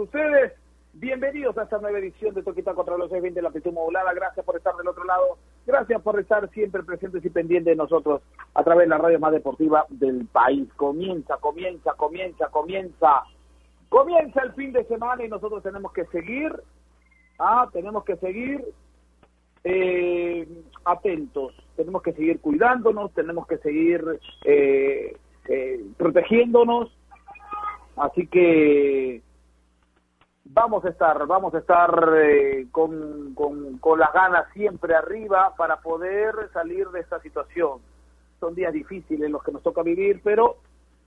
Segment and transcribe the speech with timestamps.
[0.00, 0.52] ustedes.
[0.92, 4.12] Bienvenidos a esta nueva edición de Toquita contra los 620 de la Petición Modulada.
[4.12, 5.38] Gracias por estar del otro lado.
[5.66, 8.22] Gracias por estar siempre presentes y pendientes de nosotros
[8.54, 10.68] a través de la radio más deportiva del país.
[10.74, 13.22] Comienza, comienza, comienza, comienza.
[13.88, 16.52] Comienza el fin de semana y nosotros tenemos que seguir,
[17.38, 18.64] ah, tenemos que seguir
[19.64, 20.48] eh,
[20.84, 24.04] atentos, tenemos que seguir cuidándonos, tenemos que seguir
[24.44, 25.16] eh,
[25.48, 26.96] eh, protegiéndonos.
[27.96, 29.22] Así que
[30.52, 35.80] vamos a estar, vamos a estar eh, con, con, con, las ganas siempre arriba para
[35.80, 37.78] poder salir de esta situación.
[38.38, 40.56] Son días difíciles los que nos toca vivir, pero,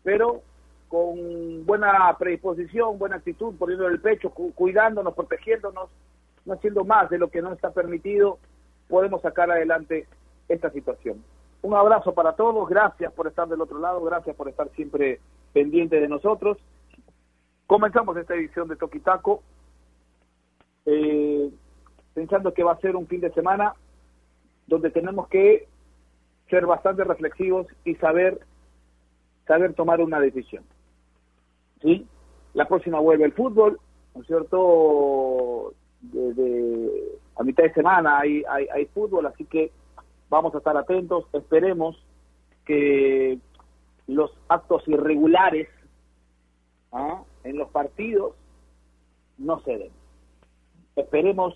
[0.04, 0.42] pero
[0.88, 5.90] con buena predisposición, buena actitud, poniendo el pecho, cu cuidándonos, protegiéndonos,
[6.46, 8.38] no haciendo más de lo que no está permitido,
[8.88, 10.08] podemos sacar adelante
[10.48, 11.24] esta situación.
[11.62, 15.20] Un abrazo para todos, gracias por estar del otro lado, gracias por estar siempre
[15.54, 16.58] pendiente de nosotros.
[17.68, 19.42] Comenzamos esta edición de Toquitaco,
[20.86, 21.50] eh,
[22.14, 23.74] pensando que va a ser un fin de semana
[24.68, 25.68] donde tenemos que
[26.50, 28.40] ser bastante reflexivos y saber
[29.48, 30.64] saber tomar una decisión.
[31.82, 32.08] ¿Sí?
[32.54, 33.80] La próxima vuelve el fútbol,
[34.16, 35.74] ¿no es cierto?
[36.02, 39.72] De, a mitad de semana hay, hay, hay fútbol, así que
[40.30, 42.02] vamos a estar atentos, esperemos
[42.66, 43.40] que
[44.08, 45.70] los actos irregulares
[46.92, 47.24] ¿ah?
[47.44, 48.36] En los partidos
[49.38, 49.92] no se den.
[50.96, 51.54] Esperemos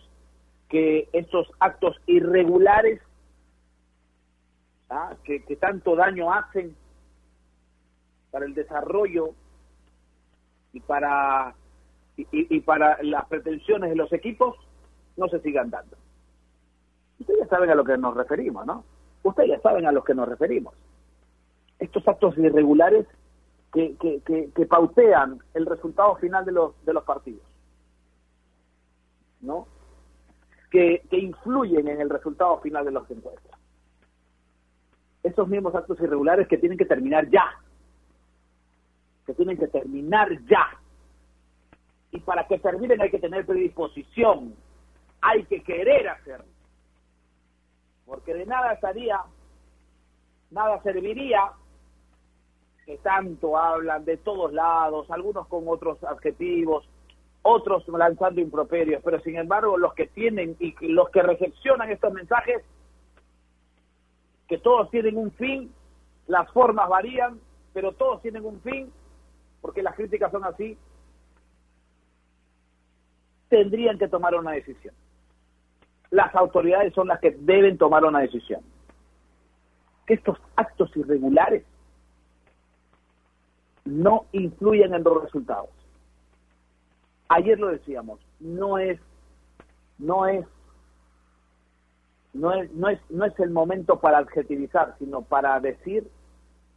[0.70, 3.02] que estos actos irregulares
[4.90, 5.16] ¿ah?
[5.24, 6.76] que, tanto daño hacen
[8.32, 9.30] para el desarrollo
[10.74, 11.56] y para
[12.18, 14.56] y, y, para las pretensiones de los equipos
[15.18, 15.96] no se sigan dando.
[17.20, 18.84] Ustedes ya saben a lo que nos referimos, ¿no?
[19.22, 20.74] Ustedes ya saben a los que nos referimos.
[21.80, 23.06] Estos actos irregulares
[23.74, 27.44] que, que, que, pautean el resultado final de los, de los partidos,
[29.42, 29.68] ¿no?
[30.72, 33.56] Que, que influyen en el resultado final de los encuentros.
[35.24, 37.46] Esos mismos actos irregulares que tienen que terminar ya,
[39.26, 40.80] que tienen que terminar ya.
[42.12, 44.56] Y para que terminen hay que tener predisposición,
[45.22, 46.46] hay que querer hacerlo.
[48.06, 49.20] Porque de nada estaría,
[50.52, 51.52] nada serviría
[52.88, 56.88] que tanto hablan de todos lados, algunos con otros adjetivos,
[57.42, 62.64] otros lanzando improperios, pero sin embargo los que tienen y los que recepcionan estos mensajes,
[64.48, 65.70] que todos tienen un fin,
[66.28, 67.42] las formas varían,
[67.74, 68.90] pero todos tienen un fin,
[69.60, 70.78] porque las críticas son así,
[73.50, 74.96] tendrían que tomar una decisión.
[76.10, 78.62] Las autoridades son las que deben tomar una decisión.
[80.06, 81.66] Que estos actos irregulares
[83.88, 85.70] no influyen en los resultados.
[87.30, 89.00] Ayer lo decíamos, no es,
[89.98, 90.46] no es,
[92.34, 96.10] no es, no es, no es el momento para adjetivizar, sino para decir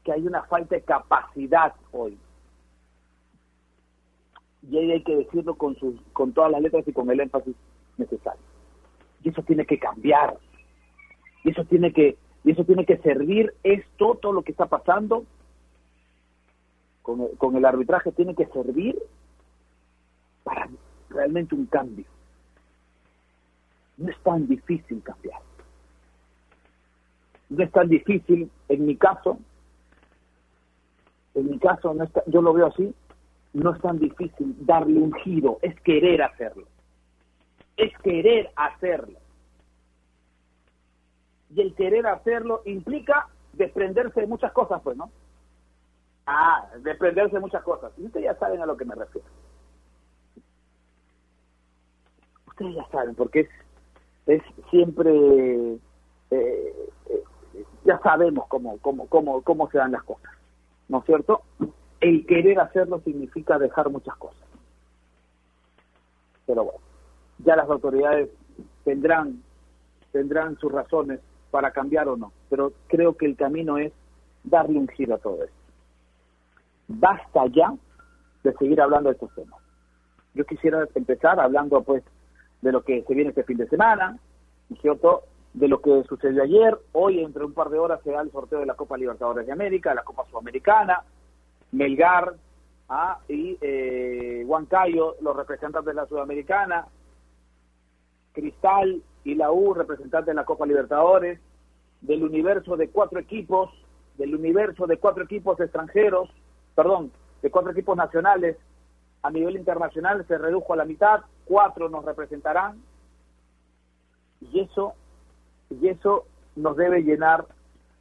[0.04, 2.18] que hay una falta de capacidad hoy.
[4.68, 7.54] Y ahí hay que decirlo con sus, con todas las letras y con el énfasis
[7.96, 8.42] necesario.
[9.22, 10.38] Y eso tiene que cambiar.
[11.44, 15.24] Y eso tiene que, y eso tiene que servir esto, todo lo que está pasando,
[17.02, 18.96] con con el arbitraje tiene que servir
[20.44, 20.68] para
[21.08, 22.06] realmente un cambio.
[23.96, 25.40] No es tan difícil cambiar.
[27.50, 29.38] No es tan difícil, en mi caso,
[31.34, 32.94] en mi caso, no está, yo lo veo así,
[33.52, 36.66] no es tan difícil darle un giro, es querer hacerlo.
[37.76, 39.18] Es querer hacerlo.
[41.54, 45.10] Y el querer hacerlo implica desprenderse de muchas cosas, pues, ¿no?
[46.32, 47.90] Ah, desprenderse de muchas cosas.
[47.98, 49.26] Y ustedes ya saben a lo que me refiero.
[52.46, 53.48] Ustedes ya saben, porque es,
[54.26, 55.78] es siempre, eh,
[56.30, 57.24] eh,
[57.84, 60.30] ya sabemos cómo, cómo, cómo, cómo se dan las cosas,
[60.88, 61.42] ¿no es cierto?
[61.98, 64.46] El querer hacerlo significa dejar muchas cosas.
[66.46, 66.80] Pero bueno,
[67.38, 68.30] ya las autoridades
[68.84, 69.42] tendrán,
[70.12, 71.18] tendrán sus razones
[71.50, 73.92] para cambiar o no, pero creo que el camino es
[74.44, 75.59] darle un giro a todo esto
[76.90, 77.72] basta ya
[78.42, 79.60] de seguir hablando de estos temas.
[80.34, 82.02] Yo quisiera empezar hablando pues
[82.62, 84.18] de lo que se viene este fin de semana,
[84.80, 85.24] ¿cierto?
[85.54, 86.78] de lo que sucedió ayer.
[86.92, 89.52] Hoy, entre un par de horas, se da el sorteo de la Copa Libertadores de
[89.52, 91.02] América, la Copa Sudamericana,
[91.72, 92.34] Melgar
[92.88, 96.86] ah, y eh, Huancayo, los representantes de la Sudamericana,
[98.32, 101.40] Cristal y la U, representantes de la Copa Libertadores,
[102.00, 103.70] del universo de cuatro equipos,
[104.18, 106.30] del universo de cuatro equipos extranjeros,
[106.74, 107.12] perdón,
[107.42, 108.56] de cuatro equipos nacionales
[109.22, 112.80] a nivel internacional se redujo a la mitad, cuatro nos representarán,
[114.40, 114.94] y eso,
[115.68, 116.24] y eso
[116.56, 117.46] nos debe llenar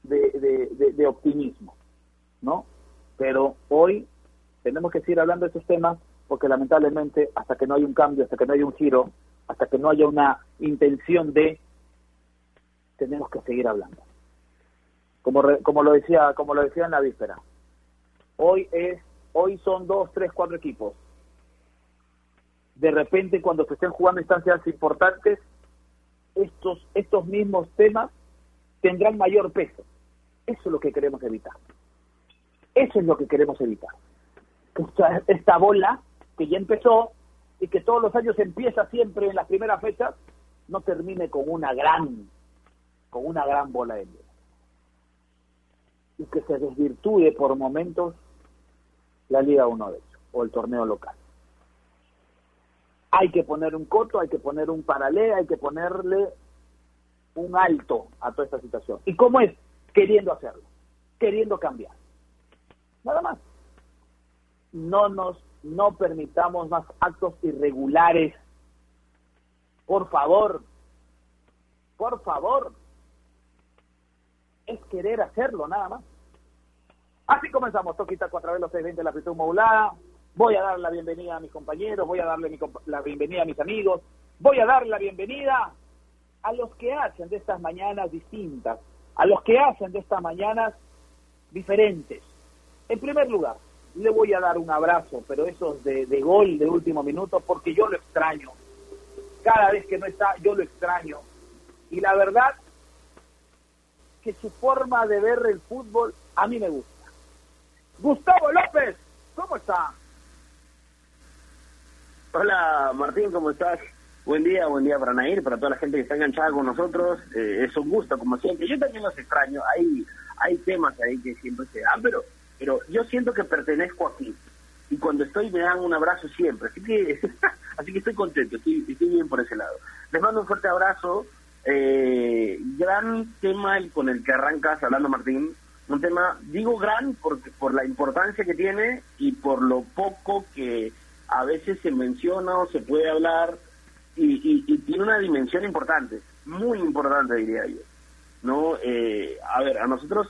[0.04, 1.76] de, optimismo,
[2.42, 2.66] ¿no?
[3.18, 4.08] Pero hoy
[4.64, 8.24] tenemos que seguir hablando de estos temas porque lamentablemente hasta que no hay un cambio,
[8.24, 9.10] hasta que no haya un giro,
[9.48, 11.60] hasta que no haya una intención de,
[12.98, 13.98] tenemos que seguir hablando.
[15.22, 17.38] Como, como lo decía, como lo decía en la víspera,
[18.40, 19.00] hoy es,
[19.34, 20.94] hoy son dos, tres, cuatro equipos.
[22.76, 25.40] De repente, cuando se estén jugando instancias importantes,
[26.36, 28.10] estos, estos mismos temas
[28.82, 29.84] tendrán mayor peso.
[30.48, 31.54] Eso es lo que queremos evitar.
[32.74, 33.90] Eso es lo que queremos evitar.
[34.76, 36.02] Esta, esta bola
[36.38, 37.12] que ya empezó
[37.60, 40.16] y que todos los años empieza siempre en las primeras fechas,
[40.70, 42.30] no termine con una gran,
[43.10, 44.24] con una gran bola de nieve.
[46.20, 48.16] Y que se desvirtúe por momentos
[49.30, 51.16] la Liga 1 de hecho, o el torneo local.
[53.12, 56.30] Hay que poner un coto, hay que poner un paralelo, hay que ponerle
[57.36, 59.00] un alto a toda esta situación.
[59.06, 59.56] ¿Y cómo es?
[59.94, 60.64] Queriendo hacerlo,
[61.18, 61.94] queriendo cambiar.
[63.04, 63.40] Nada más.
[64.72, 68.36] No nos, no permitamos más actos irregulares.
[69.86, 70.62] Por favor,
[71.98, 72.74] por favor.
[74.68, 76.04] Es querer hacerlo, nada más.
[77.30, 79.94] Así comenzamos, Toquita a través de los 620 de la Pitu Modulada.
[80.34, 82.58] Voy a dar la bienvenida a mis compañeros, voy a darle
[82.88, 84.02] la bienvenida a mis amigos,
[84.40, 85.72] voy a dar la bienvenida
[86.42, 88.80] a los que hacen de estas mañanas distintas,
[89.16, 90.74] a los que hacen de estas mañanas
[91.52, 92.24] diferentes.
[92.88, 93.58] En primer lugar,
[93.94, 97.76] le voy a dar un abrazo, pero esos de, de gol de último minuto, porque
[97.76, 98.50] yo lo extraño.
[99.44, 101.20] Cada vez que no está, yo lo extraño.
[101.92, 102.56] Y la verdad
[104.24, 106.99] que su forma de ver el fútbol a mí me gusta.
[108.02, 108.96] Gustavo López,
[109.36, 109.92] ¿cómo está?
[112.32, 113.80] Hola Martín, ¿cómo estás?
[114.24, 117.20] Buen día, buen día para Nair, para toda la gente que está enganchada con nosotros.
[117.36, 118.68] Eh, es un gusto, como siempre.
[118.68, 119.62] Yo también los extraño.
[119.76, 120.06] Hay,
[120.38, 122.24] hay temas ahí que siempre se dan, pero,
[122.58, 124.34] pero yo siento que pertenezco aquí.
[124.92, 126.70] Y cuando estoy me dan un abrazo siempre.
[126.70, 127.20] Así que,
[127.78, 129.76] así que estoy contento, estoy, estoy bien por ese lado.
[130.12, 131.26] Les mando un fuerte abrazo.
[131.66, 135.56] Eh, gran tema el con el que arrancas hablando, Martín.
[135.90, 140.94] Un tema, digo gran porque por la importancia que tiene y por lo poco que
[141.28, 143.58] a veces se menciona o se puede hablar
[144.16, 147.82] y, tiene una dimensión importante, muy importante diría yo.
[148.44, 150.28] No, eh, a ver, a nosotros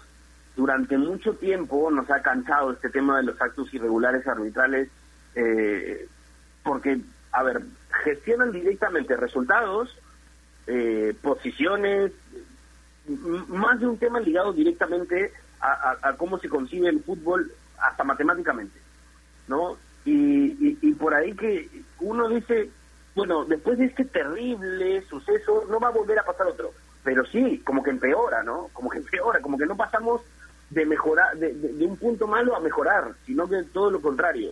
[0.55, 4.89] durante mucho tiempo nos ha cansado este tema de los actos irregulares arbitrales,
[5.35, 6.07] eh,
[6.63, 6.99] porque,
[7.31, 7.61] a ver,
[8.03, 9.95] gestionan directamente resultados,
[10.67, 12.11] eh, posiciones,
[13.47, 18.79] más de un tema ligado directamente a, cómo se concibe el fútbol hasta matemáticamente,
[19.47, 19.77] ¿no?
[20.05, 22.69] y, y por ahí que uno dice,
[23.15, 26.71] bueno, después de este terrible suceso no va a volver a pasar otro.
[27.03, 28.69] Pero sí, como que empeora, ¿no?
[28.73, 30.21] Como que empeora, como que no pasamos
[30.69, 34.51] de mejorar, de, un punto malo a mejorar, sino que todo lo contrario.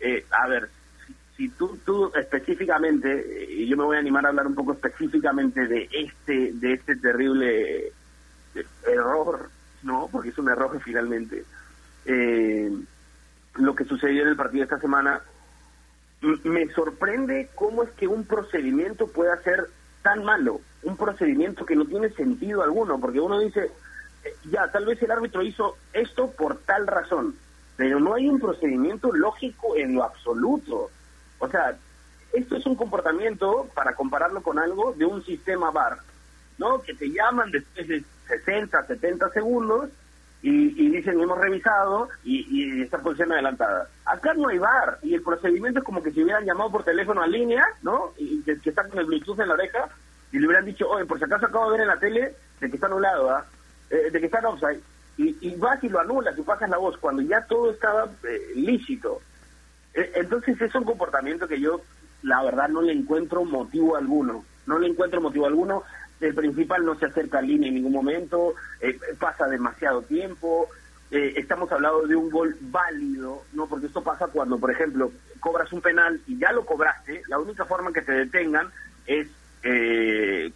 [0.00, 0.68] Eh, a ver,
[1.36, 5.66] si, tú, tú específicamente, y yo me voy a animar a hablar un poco específicamente
[5.66, 7.86] de este, de este terrible
[8.56, 9.48] eh, error,
[9.82, 10.08] ¿no?
[10.10, 11.44] Porque es un error finalmente.
[12.04, 12.70] Eh,
[13.54, 15.20] lo que sucedió en el partido esta semana
[16.44, 19.68] me sorprende cómo es que un procedimiento pueda ser
[20.02, 23.70] tan malo, un procedimiento que no tiene sentido alguno, porque uno dice,
[24.24, 27.34] eh, ya, tal vez el árbitro hizo esto por tal razón,
[27.76, 30.90] pero no hay un procedimiento lógico en lo absoluto.
[31.38, 31.76] O sea,
[32.32, 35.98] esto es un comportamiento, para compararlo con algo, de un sistema VAR,
[36.58, 36.82] ¿no?
[36.82, 38.04] Que te llaman después de
[38.38, 39.90] 60, 70 segundos
[40.42, 43.88] y, dicen hemos revisado y, y, está posición adelantada.
[44.04, 47.22] Acá no hay bar y el procedimiento es como que si hubieran llamado por teléfono
[47.22, 48.12] a línea, ¿no?
[48.16, 49.88] Y que, está con el Bluetooth en la oreja
[50.32, 52.68] y le hubieran dicho, oye, por si acaso acabo de ver en la tele de
[52.68, 53.44] que está anulado, ¿ah?
[53.90, 54.80] Eh, de que está offside.
[55.16, 58.52] Y, y, vas y lo anulas y pasas la voz cuando ya todo estaba eh,
[58.56, 59.20] lícito.
[59.94, 61.82] Eh, entonces es un comportamiento que yo,
[62.22, 64.44] la verdad, no le encuentro motivo alguno.
[64.66, 65.82] No le encuentro motivo alguno
[66.22, 70.68] el principal no se acerca a línea en ningún momento, eh, pasa demasiado tiempo,
[71.10, 73.66] eh, estamos hablando de un gol válido, ¿no?
[73.66, 77.64] Porque esto pasa cuando, por ejemplo, cobras un penal y ya lo cobraste, la única
[77.64, 78.70] forma que te detengan
[79.06, 79.28] es
[79.62, 80.52] eh,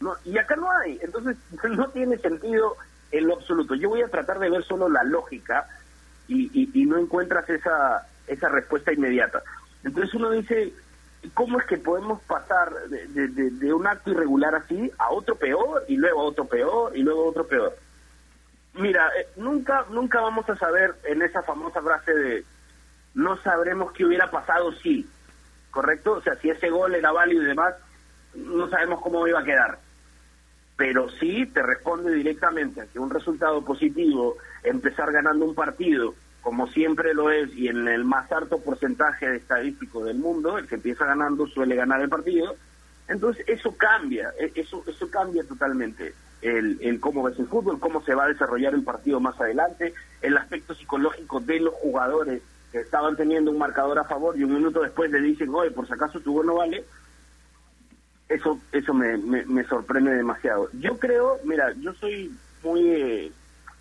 [0.00, 1.36] No, y acá no hay, entonces
[1.70, 2.76] no tiene sentido
[3.10, 3.74] en lo absoluto.
[3.74, 5.66] Yo voy a tratar de ver solo la lógica
[6.28, 9.42] y, y, no encuentras esa, esa respuesta inmediata.
[9.84, 10.72] Entonces uno dice,
[11.34, 16.20] ¿cómo es que podemos pasar de, un acto irregular así a otro peor y luego
[16.20, 17.76] a otro peor y luego a otro peor?
[18.74, 22.44] Mira, eh, nunca nunca vamos a saber en esa famosa frase de
[23.14, 25.08] no sabremos qué hubiera pasado si,
[25.70, 26.12] ¿correcto?
[26.12, 27.74] O sea, si ese gol era válido y demás,
[28.34, 29.78] no sabemos cómo iba a quedar.
[30.76, 36.66] Pero sí te responde directamente a que un resultado positivo, empezar ganando un partido, como
[36.66, 40.74] siempre lo es, y en el más alto porcentaje de estadístico del mundo, el que
[40.74, 42.56] empieza ganando suele ganar el partido.
[43.08, 48.02] Entonces eso cambia, e, eso, eso cambia totalmente el, el cómo ves el fútbol, cómo
[48.02, 52.80] se va a desarrollar el partido más adelante, el aspecto psicológico de los jugadores que
[52.80, 55.92] estaban teniendo un marcador a favor y un minuto después le dicen, oye, por si
[55.92, 56.84] acaso tu gol no vale,
[58.28, 60.68] eso eso me, me, sorprende demasiado.
[60.72, 62.34] Yo creo, mira, yo soy
[62.64, 63.32] muy eh,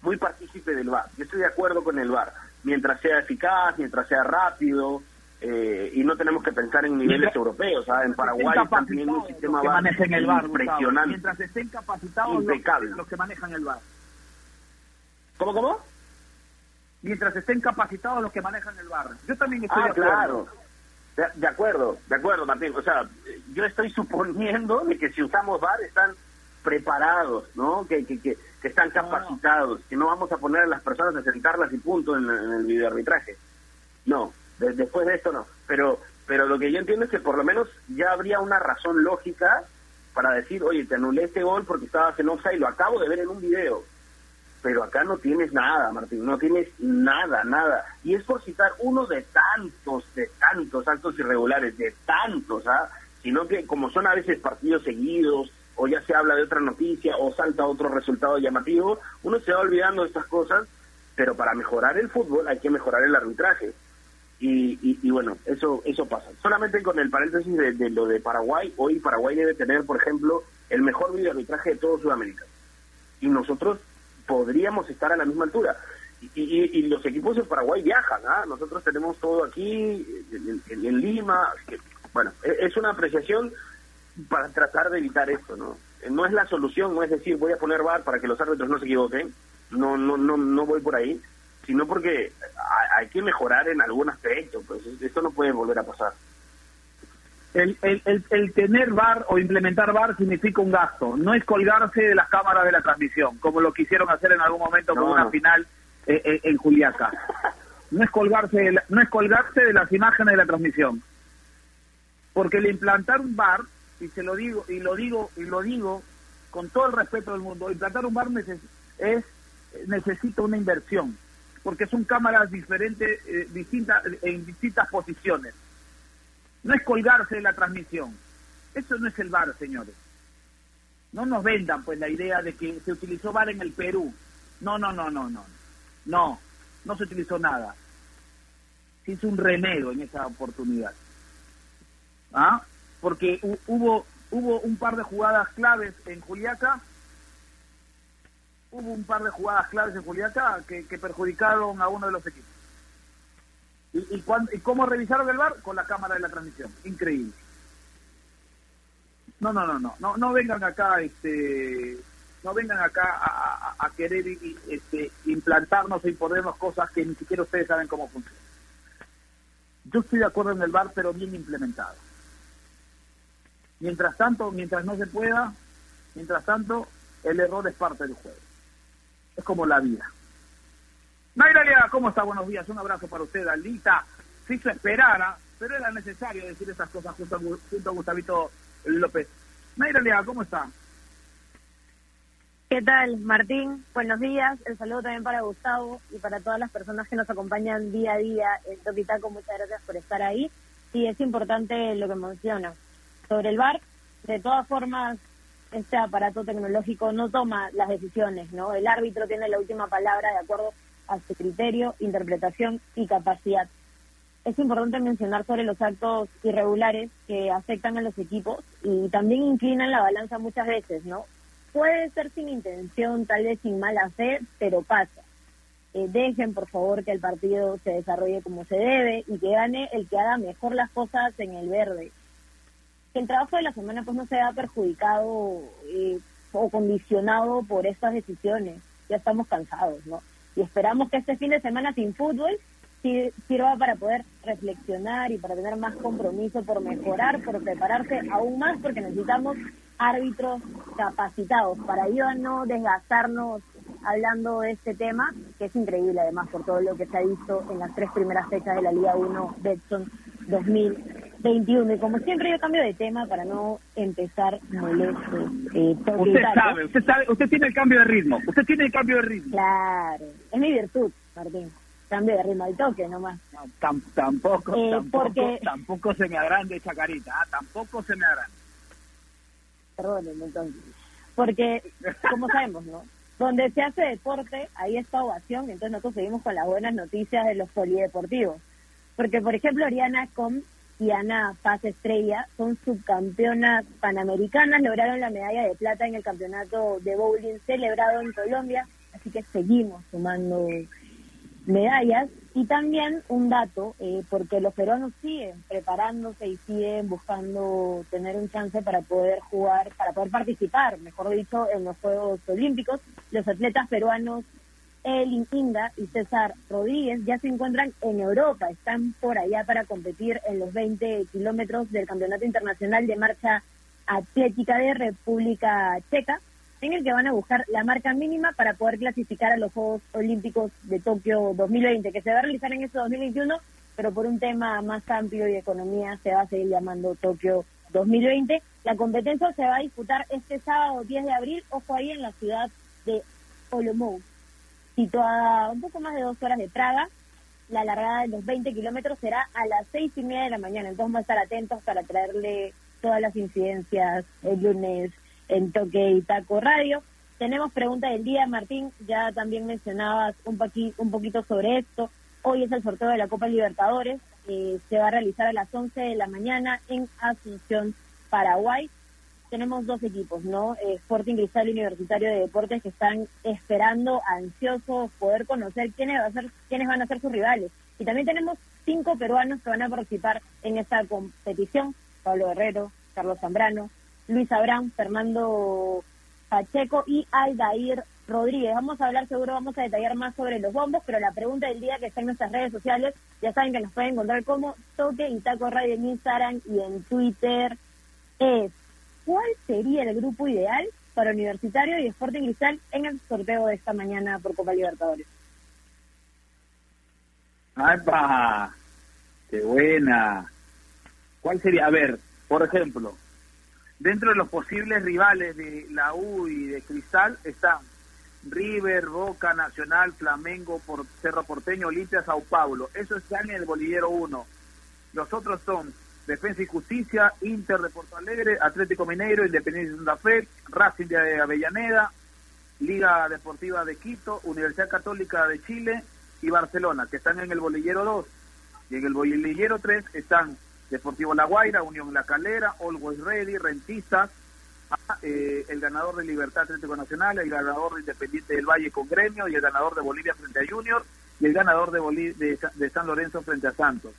[0.01, 4.07] muy partícipe del VAR, yo estoy de acuerdo con el VAR, mientras sea eficaz, mientras
[4.07, 5.01] sea rápido,
[5.43, 8.05] eh, y no tenemos que pensar en niveles europeos, ¿sabes?
[8.05, 11.09] En Paraguay están teniendo un sistema el bar, impresionante.
[11.09, 13.79] Mientras estén capacitados los, que manejan el VAR.
[15.37, 15.79] ¿Cómo, cómo?
[17.01, 19.07] Mientras estén capacitados los que manejan el VAR.
[19.27, 20.11] Yo también estoy ah, de acuerdo.
[20.11, 20.47] Claro.
[21.35, 22.73] De, acuerdo, de acuerdo, Martín.
[22.75, 23.09] O sea,
[23.53, 26.11] yo estoy suponiendo de que si usamos VAR están
[26.63, 27.85] preparados, ¿no?
[27.87, 31.73] Que, que, que, están capacitados, que no vamos a poner a las personas a sentarlas
[31.73, 33.35] y punto en, en el videoarbitraje.
[34.05, 35.47] No, después de esto no.
[35.67, 39.03] Pero, pero lo que yo entiendo es que por lo menos ya habría una razón
[39.03, 39.63] lógica
[40.13, 43.19] para decir, oye, te anulé este gol porque estabas en y lo acabo de ver
[43.19, 43.83] en un video.
[44.61, 47.83] Pero acá no tienes nada, Martín, no tienes nada, nada.
[48.03, 52.89] Y es por citar uno de tantos, de tantos actos irregulares, de tantos, ¿ah?
[53.23, 55.51] Sino que como son a veces partidos seguidos,
[55.81, 59.61] o ya se habla de otra noticia, o salta otro resultado llamativo, uno se va
[59.61, 60.67] olvidando de estas cosas,
[61.15, 63.73] pero para mejorar el fútbol hay que mejorar el arbitraje.
[64.39, 66.29] Y, y, bueno, eso eso pasa.
[66.39, 70.83] Solamente con el paréntesis de, lo de Paraguay, hoy Paraguay debe tener, por ejemplo, el
[70.83, 72.45] mejor arbitraje de todo Sudamérica.
[73.19, 73.79] Y nosotros
[74.27, 75.77] podríamos estar a la misma altura.
[76.35, 78.45] Y, y, los equipos de Paraguay viajan, ¿ah?
[78.47, 80.05] Nosotros tenemos todo aquí,
[80.69, 81.53] en, Lima.
[82.13, 83.51] Bueno, e, es una apreciación
[84.29, 85.77] para tratar de evitar esto, ¿no?
[86.09, 88.69] No es la solución, no es decir, voy a poner bar para que los árbitros
[88.69, 89.33] no se equivoquen.
[89.69, 91.21] No, no, no, no voy por ahí
[91.65, 92.31] sino porque
[92.97, 96.13] hay que mejorar en algún aspecto, pues esto no puede volver a pasar.
[97.53, 102.15] El, el, el, tener VAR o implementar VAR significa un gasto, no es colgarse de
[102.15, 105.67] las cámaras de la transmisión, como lo quisieron hacer en algún momento con una final
[106.07, 107.11] eh, eh, en Juliaca.
[107.91, 111.03] No es colgarse de no es colgarse de las imágenes de la transmisión.
[112.31, 113.59] Porque el implantar un VAR,
[114.01, 116.03] y se lo digo y lo digo y lo digo
[116.50, 118.27] con todo el respeto del mundo, implantar un VAR
[118.98, 119.24] es
[119.88, 121.17] necesita una inversión
[121.63, 125.53] porque son cámaras diferentes, eh, distintas, en distintas posiciones.
[126.63, 128.15] No es colgarse de la transmisión.
[128.74, 129.93] Eso no es el VAR, señores.
[131.12, 134.13] No nos vendan pues la idea de que se utilizó VAR en el Perú.
[134.62, 135.46] No, no, no, no, no.
[136.05, 136.39] No,
[136.86, 137.75] no se utilizó nada.
[139.05, 140.93] Se hizo un remedio en esa oportunidad.
[142.34, 142.63] ¿Ah?
[143.01, 146.79] Porque hubo, hubo un par de jugadas claves en Juliaca
[148.72, 152.50] hubo un par de jugadas claves en Juliaca que, perjudicaron a uno de los equipos.
[153.93, 155.58] ¿Y, y, cómo revisaron el bar?
[155.62, 156.72] Con la cámara de la transmisión.
[156.86, 157.34] Increíble.
[159.41, 161.98] No, no, no, no, no, no vengan acá, este,
[162.43, 163.20] no vengan acá
[163.77, 164.25] a, querer
[164.70, 168.39] este, implantarnos e imponernos cosas que ni siquiera ustedes saben cómo funcionan.
[169.86, 171.96] Yo estoy de acuerdo en el bar, pero bien implementado.
[173.81, 175.53] Mientras tanto, mientras no se pueda,
[176.15, 176.88] mientras tanto,
[177.23, 178.38] el error es parte del juego
[179.35, 180.09] es como la vida.
[181.35, 182.23] Mayra ¿cómo está?
[182.23, 184.05] Buenos días, un abrazo para usted, Alita.
[184.47, 185.38] Se hizo esperar, ¿ah?
[185.57, 188.51] pero era necesario decir estas cosas junto a, Gustavito
[188.85, 189.27] López.
[189.77, 190.67] Mayra ¿cómo está?
[192.69, 193.85] ¿Qué tal, Martín?
[193.93, 194.57] Buenos días.
[194.65, 198.17] El saludo también para Gustavo y para todas las personas que nos acompañan día a
[198.17, 199.29] día en Toquitaco.
[199.29, 200.50] Muchas gracias por estar ahí.
[200.93, 202.73] Y es importante lo que menciona.
[203.31, 203.79] Sobre el bar,
[204.27, 205.17] de todas formas,
[205.71, 208.73] este aparato tecnológico no toma las decisiones, ¿no?
[208.73, 210.73] El árbitro tiene la última palabra de acuerdo
[211.07, 213.69] a su criterio, interpretación y capacidad.
[214.43, 219.91] Es importante mencionar sobre los actos irregulares que afectan a los equipos y también inclinan
[219.91, 221.23] la balanza muchas veces, ¿no?
[221.71, 225.21] Puede ser sin intención, tal vez sin mala fe, pero pasa.
[225.93, 229.88] Eh, dejen, por favor, que el partido se desarrolle como se debe y que gane
[229.93, 232.11] el que haga mejor las cosas en el verde
[233.13, 236.19] que el trabajo de la semana pues no se vea perjudicado eh,
[236.51, 238.77] o condicionado por estas decisiones.
[239.09, 240.21] Ya estamos cansados, ¿no?
[240.55, 242.57] Y esperamos que este fin de semana sin fútbol
[243.47, 248.77] sirva para poder reflexionar y para tener más compromiso por mejorar, por prepararse aún más,
[248.79, 249.57] porque necesitamos
[249.97, 250.61] árbitros
[250.95, 253.61] capacitados para ayudar no desgastarnos
[254.03, 257.63] hablando de este tema, que es increíble además por todo lo que se ha visto
[257.71, 260.11] en las tres primeras fechas de la Liga 1 Betson
[261.41, 261.93] 2021.
[261.93, 265.37] Y como siempre yo cambio de tema para no empezar molesto.
[265.73, 269.17] Eh, usted sabe, usted sabe, usted tiene el cambio de ritmo, usted tiene el cambio
[269.17, 269.51] de ritmo.
[269.51, 271.71] Claro, es mi virtud, Martín.
[272.09, 273.39] Cambio de ritmo al toque nomás.
[274.13, 278.55] tampoco, eh, tampoco, tampoco se me agrande esa carita, ah, tampoco se me agrande.
[279.95, 280.81] Perdónenme entonces.
[281.35, 281.81] Porque,
[282.29, 283.03] como sabemos, ¿no?
[283.39, 287.55] Donde se hace deporte, ahí está ovación, entonces nosotros seguimos con las buenas noticias de
[287.55, 288.57] los polideportivos.
[289.15, 290.61] Porque, por ejemplo, Ariana Com
[291.01, 297.00] y Ana Paz Estrella son subcampeonas panamericanas, lograron la medalla de plata en el campeonato
[297.00, 300.68] de bowling celebrado en Colombia, así que seguimos sumando
[301.66, 302.29] medallas.
[302.53, 308.50] Y también un dato, eh, porque los peruanos siguen preparándose y siguen buscando tener un
[308.50, 313.00] chance para poder jugar, para poder participar, mejor dicho, en los Juegos Olímpicos.
[313.31, 314.44] Los atletas peruanos
[315.03, 320.40] Elin Inda y César Rodríguez ya se encuentran en Europa, están por allá para competir
[320.48, 323.64] en los 20 kilómetros del Campeonato Internacional de Marcha
[324.05, 326.40] Atlética de República Checa
[326.81, 330.01] en el que van a buscar la marca mínima para poder clasificar a los Juegos
[330.14, 333.55] Olímpicos de Tokio 2020, que se va a realizar en este 2021,
[333.96, 338.64] pero por un tema más amplio y economía se va a seguir llamando Tokio 2020.
[338.83, 342.31] La competencia se va a disputar este sábado 10 de abril, ojo ahí en la
[342.31, 342.70] ciudad
[343.05, 343.22] de
[343.70, 344.22] Olomouc,
[344.95, 347.09] situada un poco más de dos horas de Praga.
[347.69, 350.89] La largada de los 20 kilómetros será a las seis y media de la mañana,
[350.89, 355.11] entonces vamos a estar atentos para traerle todas las incidencias el lunes
[355.47, 357.01] en Toque y Taco Radio.
[357.37, 360.59] Tenemos pregunta del día, Martín, ya también mencionabas un,
[360.97, 362.09] un poquito sobre esto.
[362.43, 365.73] Hoy es el sorteo de la Copa Libertadores, eh, se va a realizar a las
[365.73, 367.93] 11 de la mañana en Asunción,
[368.29, 368.89] Paraguay.
[369.51, 370.75] Tenemos dos equipos, ¿no?
[370.75, 376.31] Eh, Sporting Cristal Universitario de Deportes que están esperando, ansiosos, poder conocer quiénes, va a
[376.31, 377.70] ser, quiénes van a ser sus rivales.
[378.00, 381.94] Y también tenemos cinco peruanos que van a participar en esta competición.
[382.24, 383.90] Pablo Guerrero, Carlos Zambrano,
[384.29, 386.01] Luis Abraham, Fernando
[386.48, 388.74] Pacheco y Aldair Rodríguez.
[388.74, 391.81] Vamos a hablar, seguro vamos a detallar más sobre los bombos, pero la pregunta del
[391.81, 395.27] día que está en nuestras redes sociales, ya saben que nos pueden encontrar como Toque
[395.27, 397.77] y Taco Radio en Instagram y en Twitter,
[398.40, 398.72] es
[399.25, 403.94] ¿cuál sería el grupo ideal para Universitario y Sporting Cristal en el sorteo de esta
[403.94, 405.27] mañana por Copa Libertadores?
[407.75, 408.75] ¡Ay, pa!
[409.50, 410.51] ¡Qué buena!
[411.42, 411.88] ¿Cuál sería?
[411.88, 413.16] A ver, por ejemplo,
[414.01, 417.77] Dentro de los posibles rivales de la U y de Cristal están
[418.50, 422.90] River, Boca, Nacional, Flamengo, por Cerro Porteño, Olimpia, Sao Paulo.
[422.96, 424.44] Eso está en el bolillero 1.
[425.14, 425.94] Los otros son
[426.31, 431.41] Defensa y Justicia, Inter de Porto Alegre, Atlético Mineiro, Independiente de Santa Fe, Racing de
[431.41, 432.11] Avellaneda,
[432.79, 436.03] Liga Deportiva de Quito, Universidad Católica de Chile
[436.41, 438.25] y Barcelona, que están en el bolillero 2.
[438.91, 440.57] Y en el bolillero 3 están
[440.89, 444.29] Deportivo La Guaira, Unión La Calera, Always Ready, Rentistas,
[444.89, 449.07] ah, eh, el ganador de Libertad Atlético Nacional, el ganador de Independiente del Valle con
[449.09, 451.05] Gremio y el ganador de Bolivia frente a Junior
[451.41, 454.13] y el ganador de, de, San Lorenzo frente a Santos.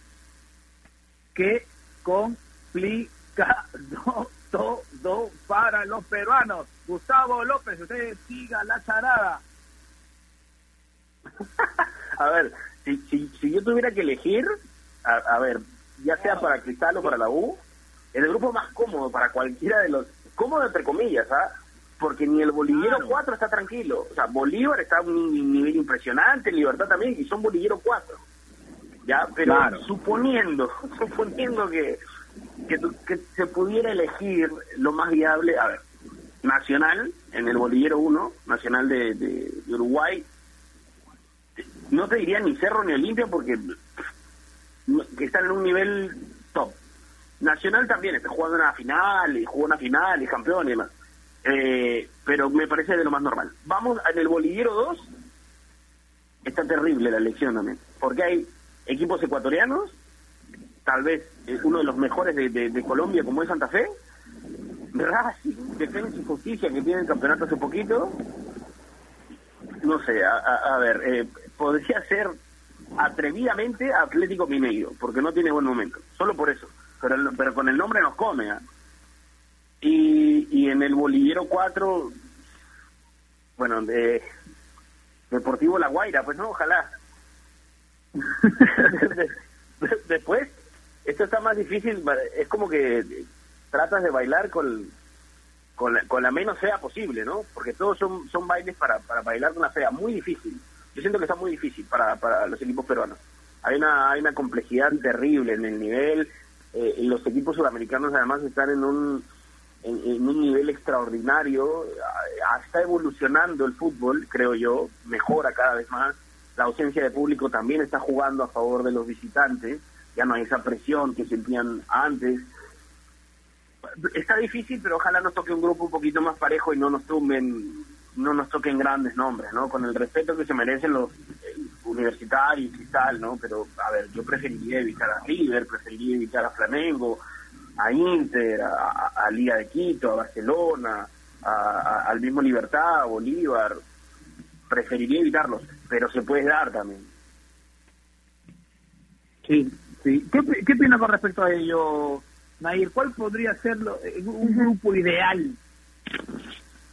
[1.34, 1.66] ¿Qué
[2.02, 3.66] complica
[4.50, 6.66] todo para los peruanos?
[6.86, 9.40] Gustavo López, usted siga la charada.
[12.18, 12.52] a ver,
[12.84, 14.46] si, si, yo tuviera que elegir,
[15.04, 15.60] a ver,
[16.04, 17.56] ya sea para Cristal o para la U,
[18.12, 21.50] es el grupo más cómodo para cualquiera de los, cómodo entre comillas, ¿ah?
[21.98, 24.06] Porque ni el Bolillero 4 está tranquilo.
[24.10, 28.16] O sea, Bolívar está a un nivel impresionante, Libertad también, y son Bolillero 4.
[29.06, 29.26] ¿Ya?
[29.34, 31.98] Pero suponiendo, suponiendo que,
[32.68, 35.80] que, se pudiera elegir lo más viable, a ver,
[36.42, 40.24] Nacional, en el Bolillero 1, Nacional de, de Uruguay,
[41.90, 43.56] no te diría ni Cerro ni Olimpia porque
[45.16, 46.10] que están en un nivel
[46.52, 46.72] top.
[47.40, 50.90] Nacional también está jugando una final, y jugó una final, y campeón y demás.
[51.44, 53.50] Eh, pero me parece de lo más normal.
[53.64, 55.08] Vamos en el bolillero 2,
[56.44, 58.48] está terrible la elección también, porque hay
[58.86, 59.90] equipos ecuatorianos,
[60.84, 61.22] tal vez
[61.64, 63.86] uno de los mejores de, Colombia como es Santa Fe,
[64.94, 68.12] Racing, Defensa y Justicia que tiene el campeonato hace poquito,
[69.82, 72.28] no sé, a, ver, eh, podría ser
[72.96, 76.68] atrevidamente Atlético Mineiro, porque no tiene buen momento, solo por eso.
[77.00, 78.50] Pero, pero con el nombre nos come.
[78.50, 78.60] ¿ah?
[79.80, 82.12] Y, y en el bolillero 4,
[83.56, 84.22] bueno, de
[85.30, 86.88] Deportivo La Guaira, pues no, ojalá.
[90.08, 90.48] Después,
[91.04, 92.04] esto está más difícil,
[92.36, 93.04] es como que
[93.70, 94.86] tratas de bailar con,
[95.74, 97.44] con, la, con la menos fea posible, ¿no?
[97.54, 100.60] Porque todos son, son bailes para, para bailar con una fea, muy difícil.
[100.94, 103.18] Yo siento que está muy difícil para, para los equipos peruanos.
[103.62, 106.28] Hay una, hay una complejidad terrible en el nivel,
[106.74, 109.24] eh, los equipos sudamericanos además están en un,
[109.82, 111.84] en, un nivel extraordinario,
[112.64, 116.14] está evolucionando el fútbol, creo yo, mejora cada vez más,
[116.56, 119.80] la ausencia de público también está jugando a favor de los visitantes,
[120.16, 122.40] ya no hay esa presión que sentían antes.
[124.14, 127.04] Está difícil, pero ojalá nos toque un grupo un poquito más parejo y no nos
[127.04, 127.84] tumben,
[128.16, 129.68] no nos toquen grandes nombres, ¿no?
[129.68, 131.10] Con el respeto que se merecen los
[131.84, 133.36] universitarios y tal, ¿no?
[133.40, 137.18] Pero, a ver, yo preferiría evitar a River, preferiría evitar a Flamengo,
[137.76, 141.06] a Inter, a, Liga de Quito, a Barcelona,
[141.42, 143.76] a, al mismo Libertad, a Bolívar.
[144.68, 147.06] Preferiría evitarlos, pero se puede dar también.
[149.46, 149.70] Sí,
[150.02, 150.26] sí.
[150.32, 152.22] ¿Qué, qué opinas con respecto a ello,
[152.60, 152.90] Nair?
[152.92, 155.54] ¿Cuál podría ser un grupo ideal?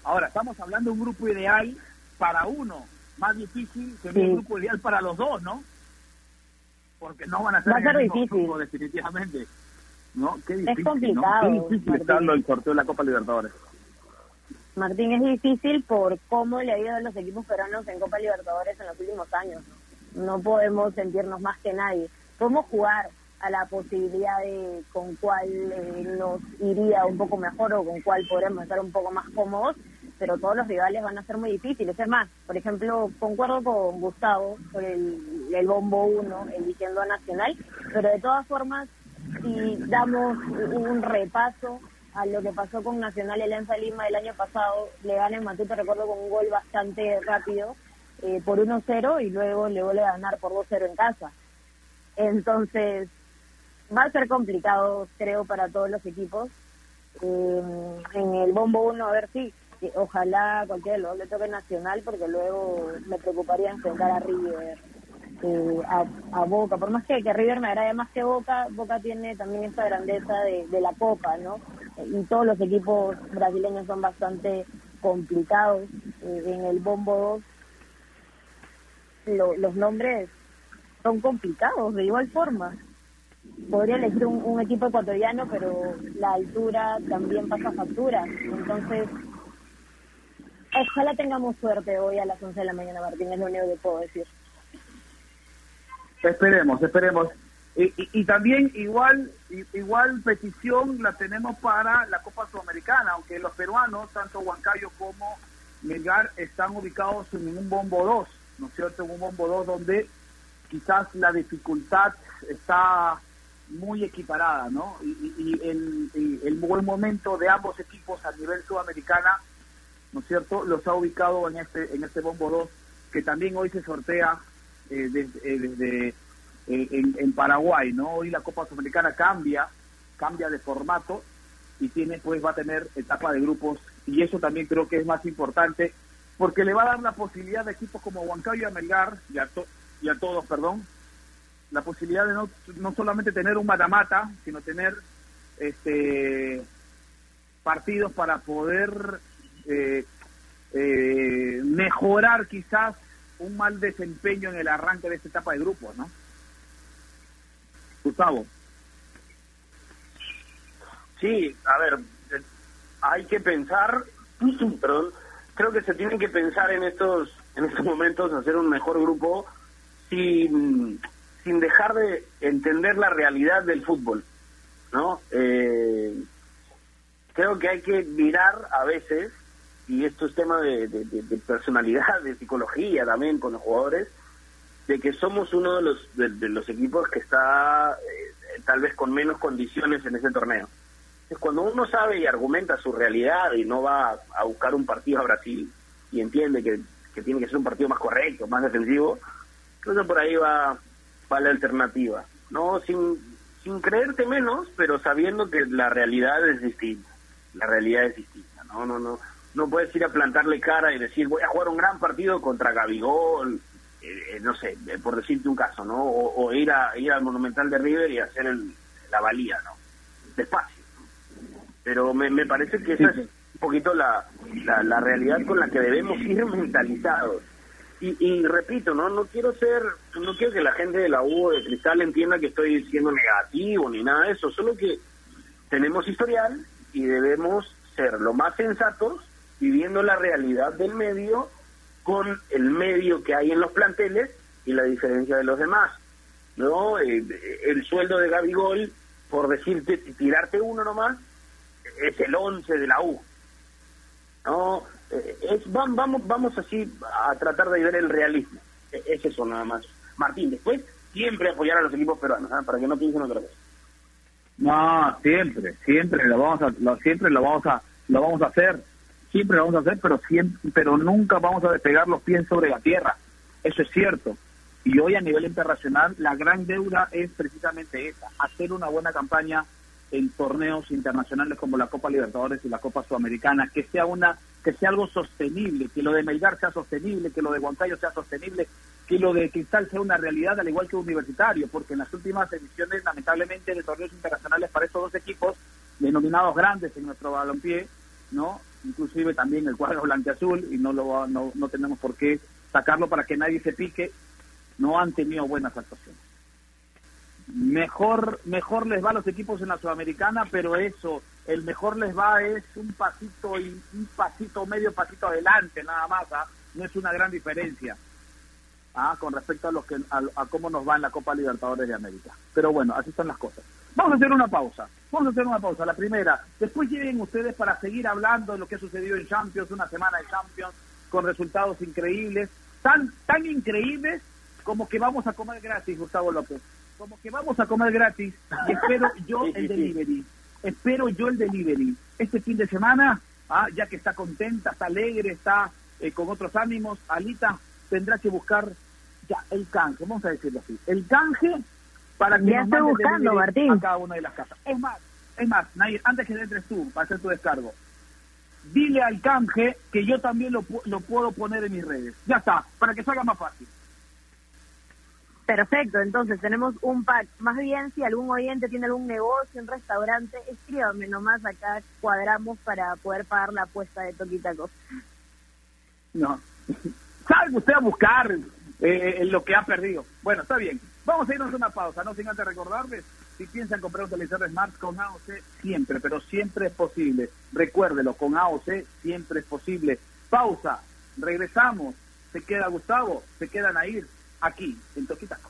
[0.03, 1.77] Ahora, estamos hablando de un grupo ideal
[2.17, 2.85] para uno,
[3.17, 5.63] más difícil que un grupo ideal para los dos, ¿no?
[6.99, 8.49] Porque no van a ser, Va difícil.
[8.59, 9.47] definitivamente.
[10.15, 10.38] ¿no?
[10.45, 11.69] Qué difícil, es complicado.
[11.69, 13.53] Qué difícil estarlo el sorteo de la Copa Libertadores.
[14.79, 18.79] Martín, es difícil por cómo le ha ido a los equipos peruanos en Copa Libertadores
[18.79, 19.61] en los últimos años.
[20.15, 22.09] No podemos sentirnos más que nadie.
[22.37, 23.09] Podemos jugar
[23.41, 28.25] a la posibilidad de con cuál eh, nos iría un poco mejor o con cuál
[28.29, 29.75] podremos estar un poco más cómodos,
[30.17, 31.99] pero todos los rivales van a ser muy difíciles.
[31.99, 37.53] Es más, por ejemplo, concuerdo con Gustavo sobre el, el bombo 1 eligiendo a Nacional,
[37.93, 38.87] pero de todas formas
[39.41, 41.81] si damos un repaso
[42.19, 45.73] a lo que pasó con Nacional Alianza Lima el año pasado, le gana en Matute,
[45.73, 47.77] recuerdo, con un gol bastante rápido
[48.21, 51.32] eh, por 1-0 y luego le vuelve a ganar por 2-0 en casa.
[52.17, 53.08] Entonces,
[53.95, 56.49] va a ser complicado, creo, para todos los equipos.
[57.21, 57.62] Eh,
[58.13, 59.53] en el bombo 1, a ver si,
[59.95, 64.77] ojalá cualquiera le toque Nacional, porque luego me preocuparía enfrentar a River
[65.41, 66.78] eh, a, Boca.
[66.78, 70.34] Por más que, que River me agrade más que Boca, Boca tiene también esta grandeza
[70.43, 71.60] de, la Copa, ¿no?
[71.97, 74.65] Y todos los equipos brasileños son bastante
[75.02, 75.84] complicados.
[76.21, 77.41] Eh, en el Bombo
[79.25, 80.30] 2 los nombres
[81.04, 82.75] son complicados de igual forma.
[83.69, 88.25] Podría elegir un, equipo ecuatoriano, pero la altura también pasa factura.
[88.25, 89.08] Entonces,
[90.73, 93.80] ojalá tengamos suerte hoy a las 11 de la mañana, Martín, es lo único que
[93.82, 94.25] puedo decir.
[96.23, 97.29] Esperemos, esperemos.
[97.75, 99.32] Y, y, también igual
[99.73, 105.38] igual petición la tenemos para la Copa Sudamericana, aunque los peruanos, tanto Huancayo como
[105.84, 108.27] Melgar, están ubicados en un bombo 2,
[108.58, 109.03] ¿no es cierto?
[109.03, 110.10] En un bombo 2 donde
[110.69, 112.13] quizás la dificultad
[112.49, 113.21] está
[113.69, 114.97] muy equiparada, ¿no?
[115.01, 119.39] Y, y el, el, buen momento de ambos equipos a nivel sudamericana,
[120.12, 120.65] ¿no es cierto?
[120.65, 122.69] Los ha ubicado en este en este bombo 2
[123.13, 124.39] que también hoy se sortea
[124.89, 126.13] eh, desde, eh,
[126.67, 128.10] en, Paraguay, ¿no?
[128.15, 129.67] Hoy la Copa Sudamericana cambia,
[130.17, 131.23] cambia de formato
[131.80, 135.06] y tiene, pues va a tener etapa de grupos y eso también creo que es
[135.06, 135.93] más importante
[136.38, 139.47] porque le va a dar la posibilidad de equipos como Huancayo y Amelgar y a,
[140.02, 140.86] y a todos, perdón,
[141.71, 144.95] la posibilidad de no, no solamente tener un matamata, sino tener
[145.58, 146.63] este
[147.63, 149.19] partidos para poder
[149.65, 152.95] eh, mejorar quizás
[153.39, 156.10] un mal desempeño en el arranque de esta etapa de grupos, ¿no?
[158.04, 158.45] Gustavo.
[161.19, 161.99] Sí, a ver,
[163.02, 164.04] hay que pensar,
[165.56, 169.45] creo que se tienen que pensar en estos en estos momentos hacer un mejor grupo
[170.10, 170.99] sin,
[171.43, 174.23] sin dejar de entender la realidad del fútbol,
[174.93, 175.21] ¿no?
[175.32, 176.23] Eh,
[177.34, 179.32] creo que hay que mirar a veces
[179.89, 180.88] y esto es tema de,
[181.47, 184.08] personalidad, de psicología también con los jugadores,
[184.88, 189.12] de que somos uno de los, de, los equipos que está eh, tal vez con
[189.12, 190.69] menos condiciones en ese torneo.
[191.23, 195.19] Entonces, cuando uno sabe y argumenta su realidad y no va a buscar un partido
[195.19, 195.71] a Brasil
[196.12, 196.80] y entiende que,
[197.23, 199.19] tiene que ser un partido más correcto, más defensivo,
[199.80, 200.78] entonces por ahí va,
[201.32, 202.23] va la alternativa.
[202.52, 203.19] no sin,
[203.63, 207.10] sin creerte menos, pero sabiendo que la realidad es distinta.
[207.56, 208.63] La realidad es distinta.
[208.65, 209.19] No, no, no
[209.60, 212.72] no puedes ir a plantarle cara y decir voy a jugar un gran partido contra
[212.72, 213.60] Gabigol,
[214.02, 216.02] eh, eh, no sé, eh, por decirte un caso, ¿no?
[216.02, 218.74] O, ir a ir al Monumental de River y hacer el,
[219.12, 219.72] la valía, ¿no?
[220.36, 220.84] Despacio.
[221.84, 224.26] pero me, me parece que esa es un poquito la,
[224.63, 227.43] la, la realidad con la que debemos ir mentalizados.
[228.02, 229.84] Y, y repito, no no quiero ser,
[230.22, 233.89] no quiero que la gente de la U de Cristal entienda que estoy siendo negativo
[233.89, 234.98] ni nada de eso, solo que
[235.69, 239.28] tenemos historial y debemos ser lo más sensatos
[239.60, 241.50] viviendo la realidad del medio
[242.04, 244.32] con el medio que hay en los planteles
[244.65, 245.91] y la diferencia de los demás.
[246.56, 247.00] ¿no?
[247.00, 247.24] Eh,
[247.65, 248.91] el sueldo de Gabigol,
[249.30, 251.17] por decirte, tirarte uno nomás,
[252.02, 253.22] es el 11 de la U.
[254.45, 254.84] ¿no?
[255.12, 256.91] Eh, es, vamos, vamos así
[257.26, 258.60] a tratar de ver el realismo.
[258.91, 259.86] E, es eso nada más.
[260.17, 260.82] Martín, después
[261.13, 262.62] siempre apoyar a los equipos peruanos, ¿ah?
[262.65, 263.50] para que no piensen otra vez.
[264.58, 268.80] No, siempre, siempre lo vamos a, lo, siempre lo vamos a, lo vamos a hacer,
[269.31, 272.69] siempre lo vamos a hacer, pero siempre, pero nunca vamos a despegar los pies sobre
[272.69, 273.17] la tierra.
[273.63, 274.37] Eso es cierto.
[274.83, 279.65] Y hoy a nivel internacional la gran deuda es precisamente esa, hacer una buena campaña
[280.11, 284.73] en torneos internacionales como la Copa Libertadores y la Copa Sudamericana, que sea una que
[284.73, 288.67] sea algo sostenible, que lo de Melgar sea sostenible, que lo de Guantayo sea sostenible,
[289.07, 292.51] que lo de Cristal sea una realidad al igual que Universitario, porque en las últimas
[292.51, 295.55] ediciones, lamentablemente, de torneos internacionales para estos dos equipos,
[295.99, 297.87] denominados grandes en nuestro balompié,
[298.31, 298.59] ¿no?
[298.83, 302.39] Inclusive también el cuadro blanqueazul, y no, lo, no, no tenemos por qué
[302.71, 304.11] sacarlo para que nadie se pique,
[304.77, 306.21] no han tenido buenas actuaciones.
[307.47, 312.17] Mejor, mejor les va a los equipos en la Sudamericana, pero eso, el mejor les
[312.17, 316.45] va es un pasito y un pasito, medio pasito adelante, nada más, ¿ah?
[316.75, 317.97] no es una gran diferencia.
[318.93, 319.15] ¿ah?
[319.19, 322.31] con respecto a los que a, cómo nos va en la Copa Libertadores de América.
[322.53, 323.63] Pero bueno, así están las cosas.
[323.99, 324.88] Vamos a hacer una pausa.
[325.12, 325.85] Vamos a hacer una pausa.
[325.85, 326.41] La primera.
[326.57, 330.19] Después lleguen ustedes para seguir hablando de lo que ha sucedido en Champions, una semana
[330.19, 330.73] de Champions
[331.09, 332.49] con resultados increíbles,
[332.81, 334.21] tan tan increíbles
[334.63, 336.62] como que vamos a comer gratis, Gustavo López.
[336.97, 338.33] Como que vamos a comer gratis
[338.69, 340.25] y espero yo el delivery.
[340.63, 341.93] Espero yo el delivery.
[342.17, 346.55] Este fin de semana, ah, ya que está contenta, está alegre, está eh, con otros
[346.55, 347.59] ánimos, Alita
[347.89, 348.71] tendrá que buscar
[349.27, 351.53] ya el canje, vamos a decirlo así, el canje
[352.19, 353.71] para que ya estoy buscando, Martín.
[353.71, 354.58] a cada una de las casas.
[354.65, 354.99] Es más,
[355.38, 355.65] es más,
[356.03, 357.73] antes que entres tú para hacer tu descargo,
[358.73, 362.13] dile al canje que yo también lo, lo puedo poner en mis redes.
[362.27, 363.67] Ya está, para que salga más fácil.
[365.45, 367.27] Perfecto, entonces tenemos un pack.
[367.39, 372.95] Más bien, si algún oyente tiene algún negocio, un restaurante, escríbame nomás acá, cuadramos para
[372.97, 374.69] poder pagar la apuesta de Toquitacos.
[376.13, 376.39] No,
[377.27, 378.38] salga usted a buscar
[378.82, 380.05] eh, lo que ha perdido.
[380.21, 380.79] Bueno, está bien.
[381.10, 383.04] Vamos a irnos a una pausa, no sin antes recordarles,
[383.36, 387.32] si piensan comprar un televisor Smart con AOC, siempre, pero siempre es posible.
[387.52, 389.98] Recuérdelo, con AOC siempre es posible.
[390.30, 390.82] Pausa,
[391.17, 391.95] regresamos.
[392.32, 394.08] Se queda Gustavo, se quedan a ir
[394.39, 395.50] aquí, en Toquitaco.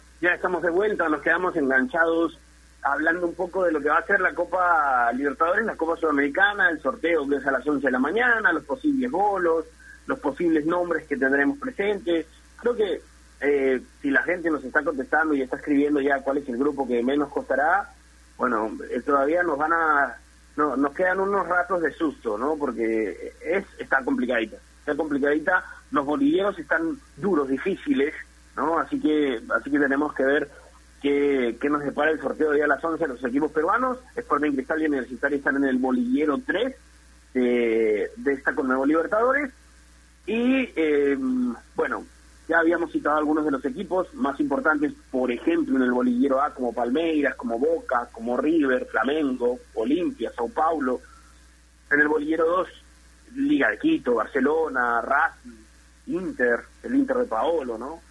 [0.21, 2.37] ya estamos de vuelta, nos quedamos enganchados
[2.83, 6.69] hablando un poco de lo que va a ser la Copa Libertadores, la Copa Sudamericana,
[6.69, 9.65] el sorteo que es a las 11 de la mañana, los posibles bolos,
[10.05, 12.27] los posibles nombres que tendremos presentes.
[12.57, 13.01] Creo que
[13.41, 16.87] eh, si la gente nos está contestando y está escribiendo ya cuál es el grupo
[16.87, 17.89] que menos costará,
[18.37, 20.17] bueno, eh, todavía nos van a,
[20.55, 22.55] no, nos quedan unos ratos de susto, ¿no?
[22.57, 25.63] Porque es está complicadita, está complicadita.
[25.91, 28.13] Los bolilleros están duros, difíciles,
[28.55, 28.79] ¿no?
[28.79, 30.51] Así que, así que tenemos que ver
[31.01, 33.97] qué, qué nos depara el sorteo de día a las 11 los equipos peruanos.
[34.15, 36.75] Sporting Cristal y Universitario están en el bolillero 3
[37.33, 39.51] de, de esta Conmebol Libertadores.
[40.25, 41.17] Y, eh,
[41.75, 42.05] bueno,
[42.47, 46.53] ya habíamos citado algunos de los equipos más importantes, por ejemplo, en el bolillero A,
[46.53, 50.99] como Palmeiras, como Boca, como River, Flamengo, Olimpia, Sao Paulo.
[51.89, 52.67] En el bolillero 2,
[53.35, 55.63] Liga de Quito, Barcelona, Racing,
[56.07, 58.01] Inter, el Inter de Paolo, ¿no?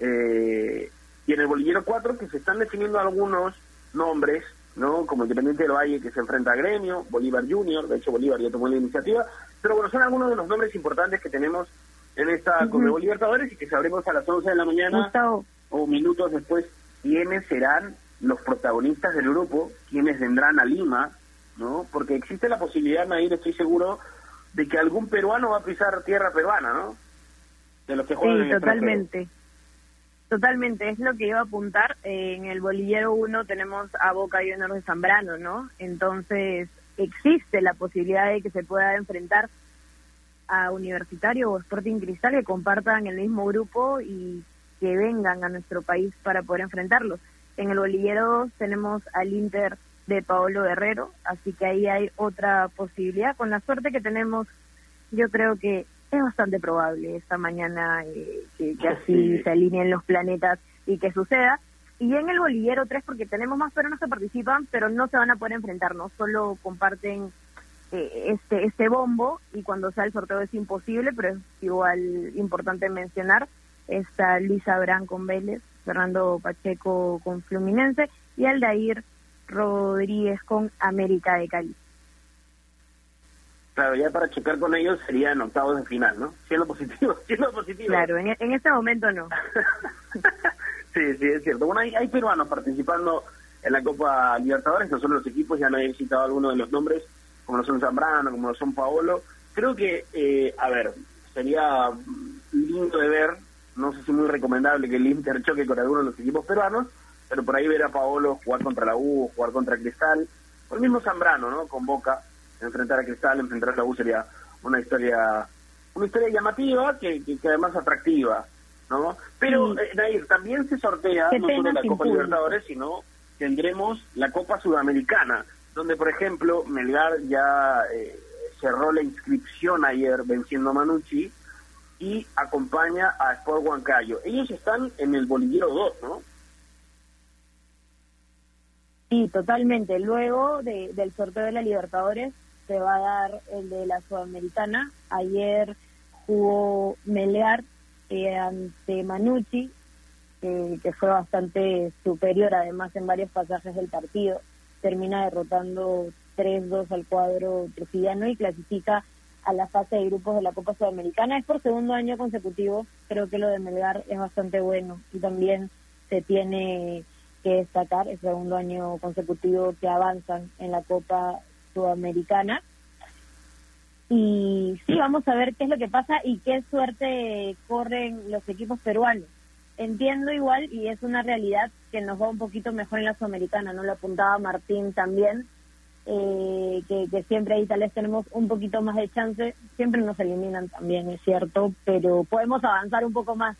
[0.00, 0.90] Eh,
[1.26, 3.54] y en el bolillero 4, que se están definiendo algunos
[3.92, 4.42] nombres,
[4.76, 5.06] ¿no?
[5.06, 8.50] Como Independiente del Valle, que se enfrenta a Gremio, Bolívar Junior, de hecho Bolívar ya
[8.50, 9.24] tomó la iniciativa,
[9.60, 11.68] pero bueno, son algunos de los nombres importantes que tenemos
[12.16, 15.10] en esta uh Libertadores y que sabremos a las 11 de la mañana
[15.70, 16.66] o minutos después
[17.02, 21.10] quiénes serán los protagonistas del grupo, quiénes vendrán a Lima,
[21.56, 21.86] ¿no?
[21.92, 23.98] Porque existe la posibilidad, Nair, estoy seguro,
[24.52, 26.96] de que algún peruano va a pisar tierra peruana, ¿no?
[27.86, 29.28] De los que juegan sí, totalmente.
[30.30, 31.96] Totalmente, es lo que iba a apuntar.
[32.04, 35.68] Eh, en el bolillero 1 tenemos a Boca Juniors de Zambrano, ¿no?
[35.80, 39.50] Entonces, existe la posibilidad de que se pueda enfrentar
[40.46, 44.44] a Universitario o Sporting Cristal que compartan el mismo grupo y
[44.78, 47.18] que vengan a nuestro país para poder enfrentarlos.
[47.56, 52.68] En el bolillero 2 tenemos al Inter de Paolo Guerrero, así que ahí hay otra
[52.68, 53.36] posibilidad.
[53.36, 54.46] Con la suerte que tenemos,
[55.10, 60.58] yo creo que es bastante probable esta mañana eh, que, así se alineen los planetas
[60.86, 61.60] y que suceda.
[61.98, 65.30] Y en el bolillero 3, porque tenemos más peruanos que participan, pero no se van
[65.30, 67.30] a poder enfrentar, no solo comparten
[67.92, 72.88] eh, este este bombo y cuando sale el sorteo es imposible, pero es igual importante
[72.88, 73.48] mencionar.
[73.86, 79.04] Está Luisa Abrán con Vélez, Fernando Pacheco con Fluminense y Aldair
[79.48, 81.74] Rodríguez con América de Cali.
[83.80, 86.34] Claro, ya para checar con ellos sería en octavos de final, ¿no?
[86.46, 87.88] Siendo positivo, siendo positivo.
[87.88, 89.26] Claro, en, en este momento no.
[90.92, 91.64] sí, sí, es cierto.
[91.64, 93.24] Bueno, hay, hay peruanos participando
[93.62, 96.70] en la Copa Libertadores, no son los equipos, ya no he citado algunos de los
[96.70, 97.02] nombres,
[97.46, 99.22] como lo son Zambrano, como lo son Paolo.
[99.54, 100.92] Creo que, eh, a ver,
[101.32, 101.88] sería
[102.52, 103.30] lindo de ver,
[103.76, 106.86] no sé si muy recomendable que el Inter choque con alguno de los equipos peruanos,
[107.30, 110.28] pero por ahí ver a Paolo jugar contra la U, jugar contra Cristal,
[110.68, 111.66] o el mismo Zambrano, ¿no?
[111.66, 112.24] Con Boca
[112.60, 114.24] enfrentar a Cristal, enfrentar a la U sería
[114.62, 115.48] una historia
[115.94, 118.46] una historia llamativa que, que, además atractiva,
[118.88, 119.16] ¿no?
[119.38, 123.02] Pero, eh, Nair, también se sortea no solo la Copa Libertadores, sino
[123.38, 125.44] tendremos la Copa Sudamericana,
[125.74, 128.18] donde, por ejemplo, Melgar ya eh,
[128.60, 131.32] cerró la inscripción ayer venciendo a Manucci
[131.98, 134.20] y acompaña a Sport Huancayo.
[134.24, 136.22] Ellos están en el bolillero 2, ¿no?
[139.10, 139.98] Sí, totalmente.
[139.98, 142.32] Luego de, del sorteo de la Libertadores,
[142.70, 144.92] se va a dar el de la Sudamericana.
[145.08, 145.76] Ayer
[146.24, 147.64] jugó Melear
[148.10, 149.72] eh, ante Manucci,
[150.40, 154.40] que fue bastante superior además en varios pasajes del partido.
[154.82, 159.04] Termina derrotando 3-2 al cuadro trujillano y clasifica
[159.42, 161.38] a la fase de grupos de la Copa Sudamericana.
[161.38, 165.70] Es por segundo año consecutivo, creo que lo de Melgar es bastante bueno y también
[166.08, 167.02] se tiene
[167.42, 171.40] que destacar el segundo año consecutivo que avanzan en la Copa
[171.74, 172.62] sudamericana.
[174.08, 178.48] Y sí, vamos a ver qué es lo que pasa y qué suerte corren los
[178.48, 179.28] equipos peruanos.
[179.76, 183.72] Entiendo igual, y es una realidad, que nos va un poquito mejor en la sudamericana,
[183.72, 183.82] ¿no?
[183.82, 185.46] Lo apuntaba Martín también,
[186.06, 189.54] eh, que, que, siempre ahí tal vez tenemos un poquito más de chance.
[189.76, 193.56] Siempre nos eliminan también, es cierto, pero podemos avanzar un poco más.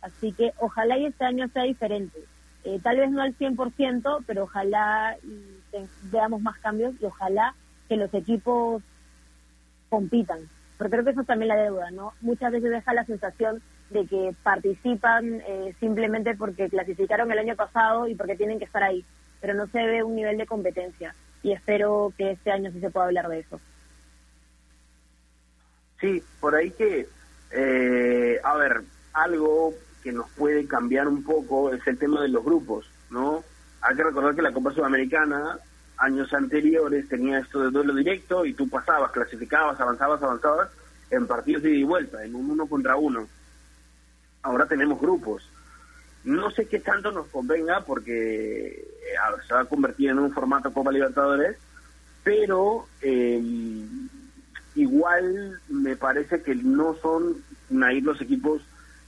[0.00, 2.18] Así que ojalá y este año sea diferente.
[2.64, 5.16] Eh, tal vez no al 100%, pero ojalá
[6.10, 7.54] veamos más cambios y ojalá
[7.88, 8.82] que los equipos
[9.90, 10.40] compitan.
[10.78, 12.14] Porque creo que eso es también la deuda, ¿no?
[12.20, 18.08] Muchas veces deja la sensación de que participan eh, simplemente porque clasificaron el año pasado
[18.08, 19.04] y porque tienen que estar ahí,
[19.40, 22.90] pero no se ve un nivel de competencia y espero que este año sí se
[22.90, 23.60] pueda hablar de eso.
[26.00, 27.06] Sí, por ahí que,
[27.52, 29.74] eh, a ver, algo
[30.04, 33.42] que nos puede cambiar un poco es el tema de los grupos, ¿no?
[33.80, 35.58] Hay que recordar que la Copa Sudamericana,
[35.96, 40.68] años anteriores, tenía esto de duelo directo y tú pasabas, clasificabas, avanzabas, avanzabas
[41.10, 43.26] en partidos de ida y vuelta, en un uno contra uno.
[44.42, 45.48] Ahora tenemos grupos.
[46.24, 49.16] No sé qué tanto nos convenga porque eh,
[49.48, 51.56] se va a convertir en un formato Copa Libertadores,
[52.22, 53.42] pero eh,
[54.74, 57.42] igual me parece que no son
[57.82, 58.62] ahí los equipos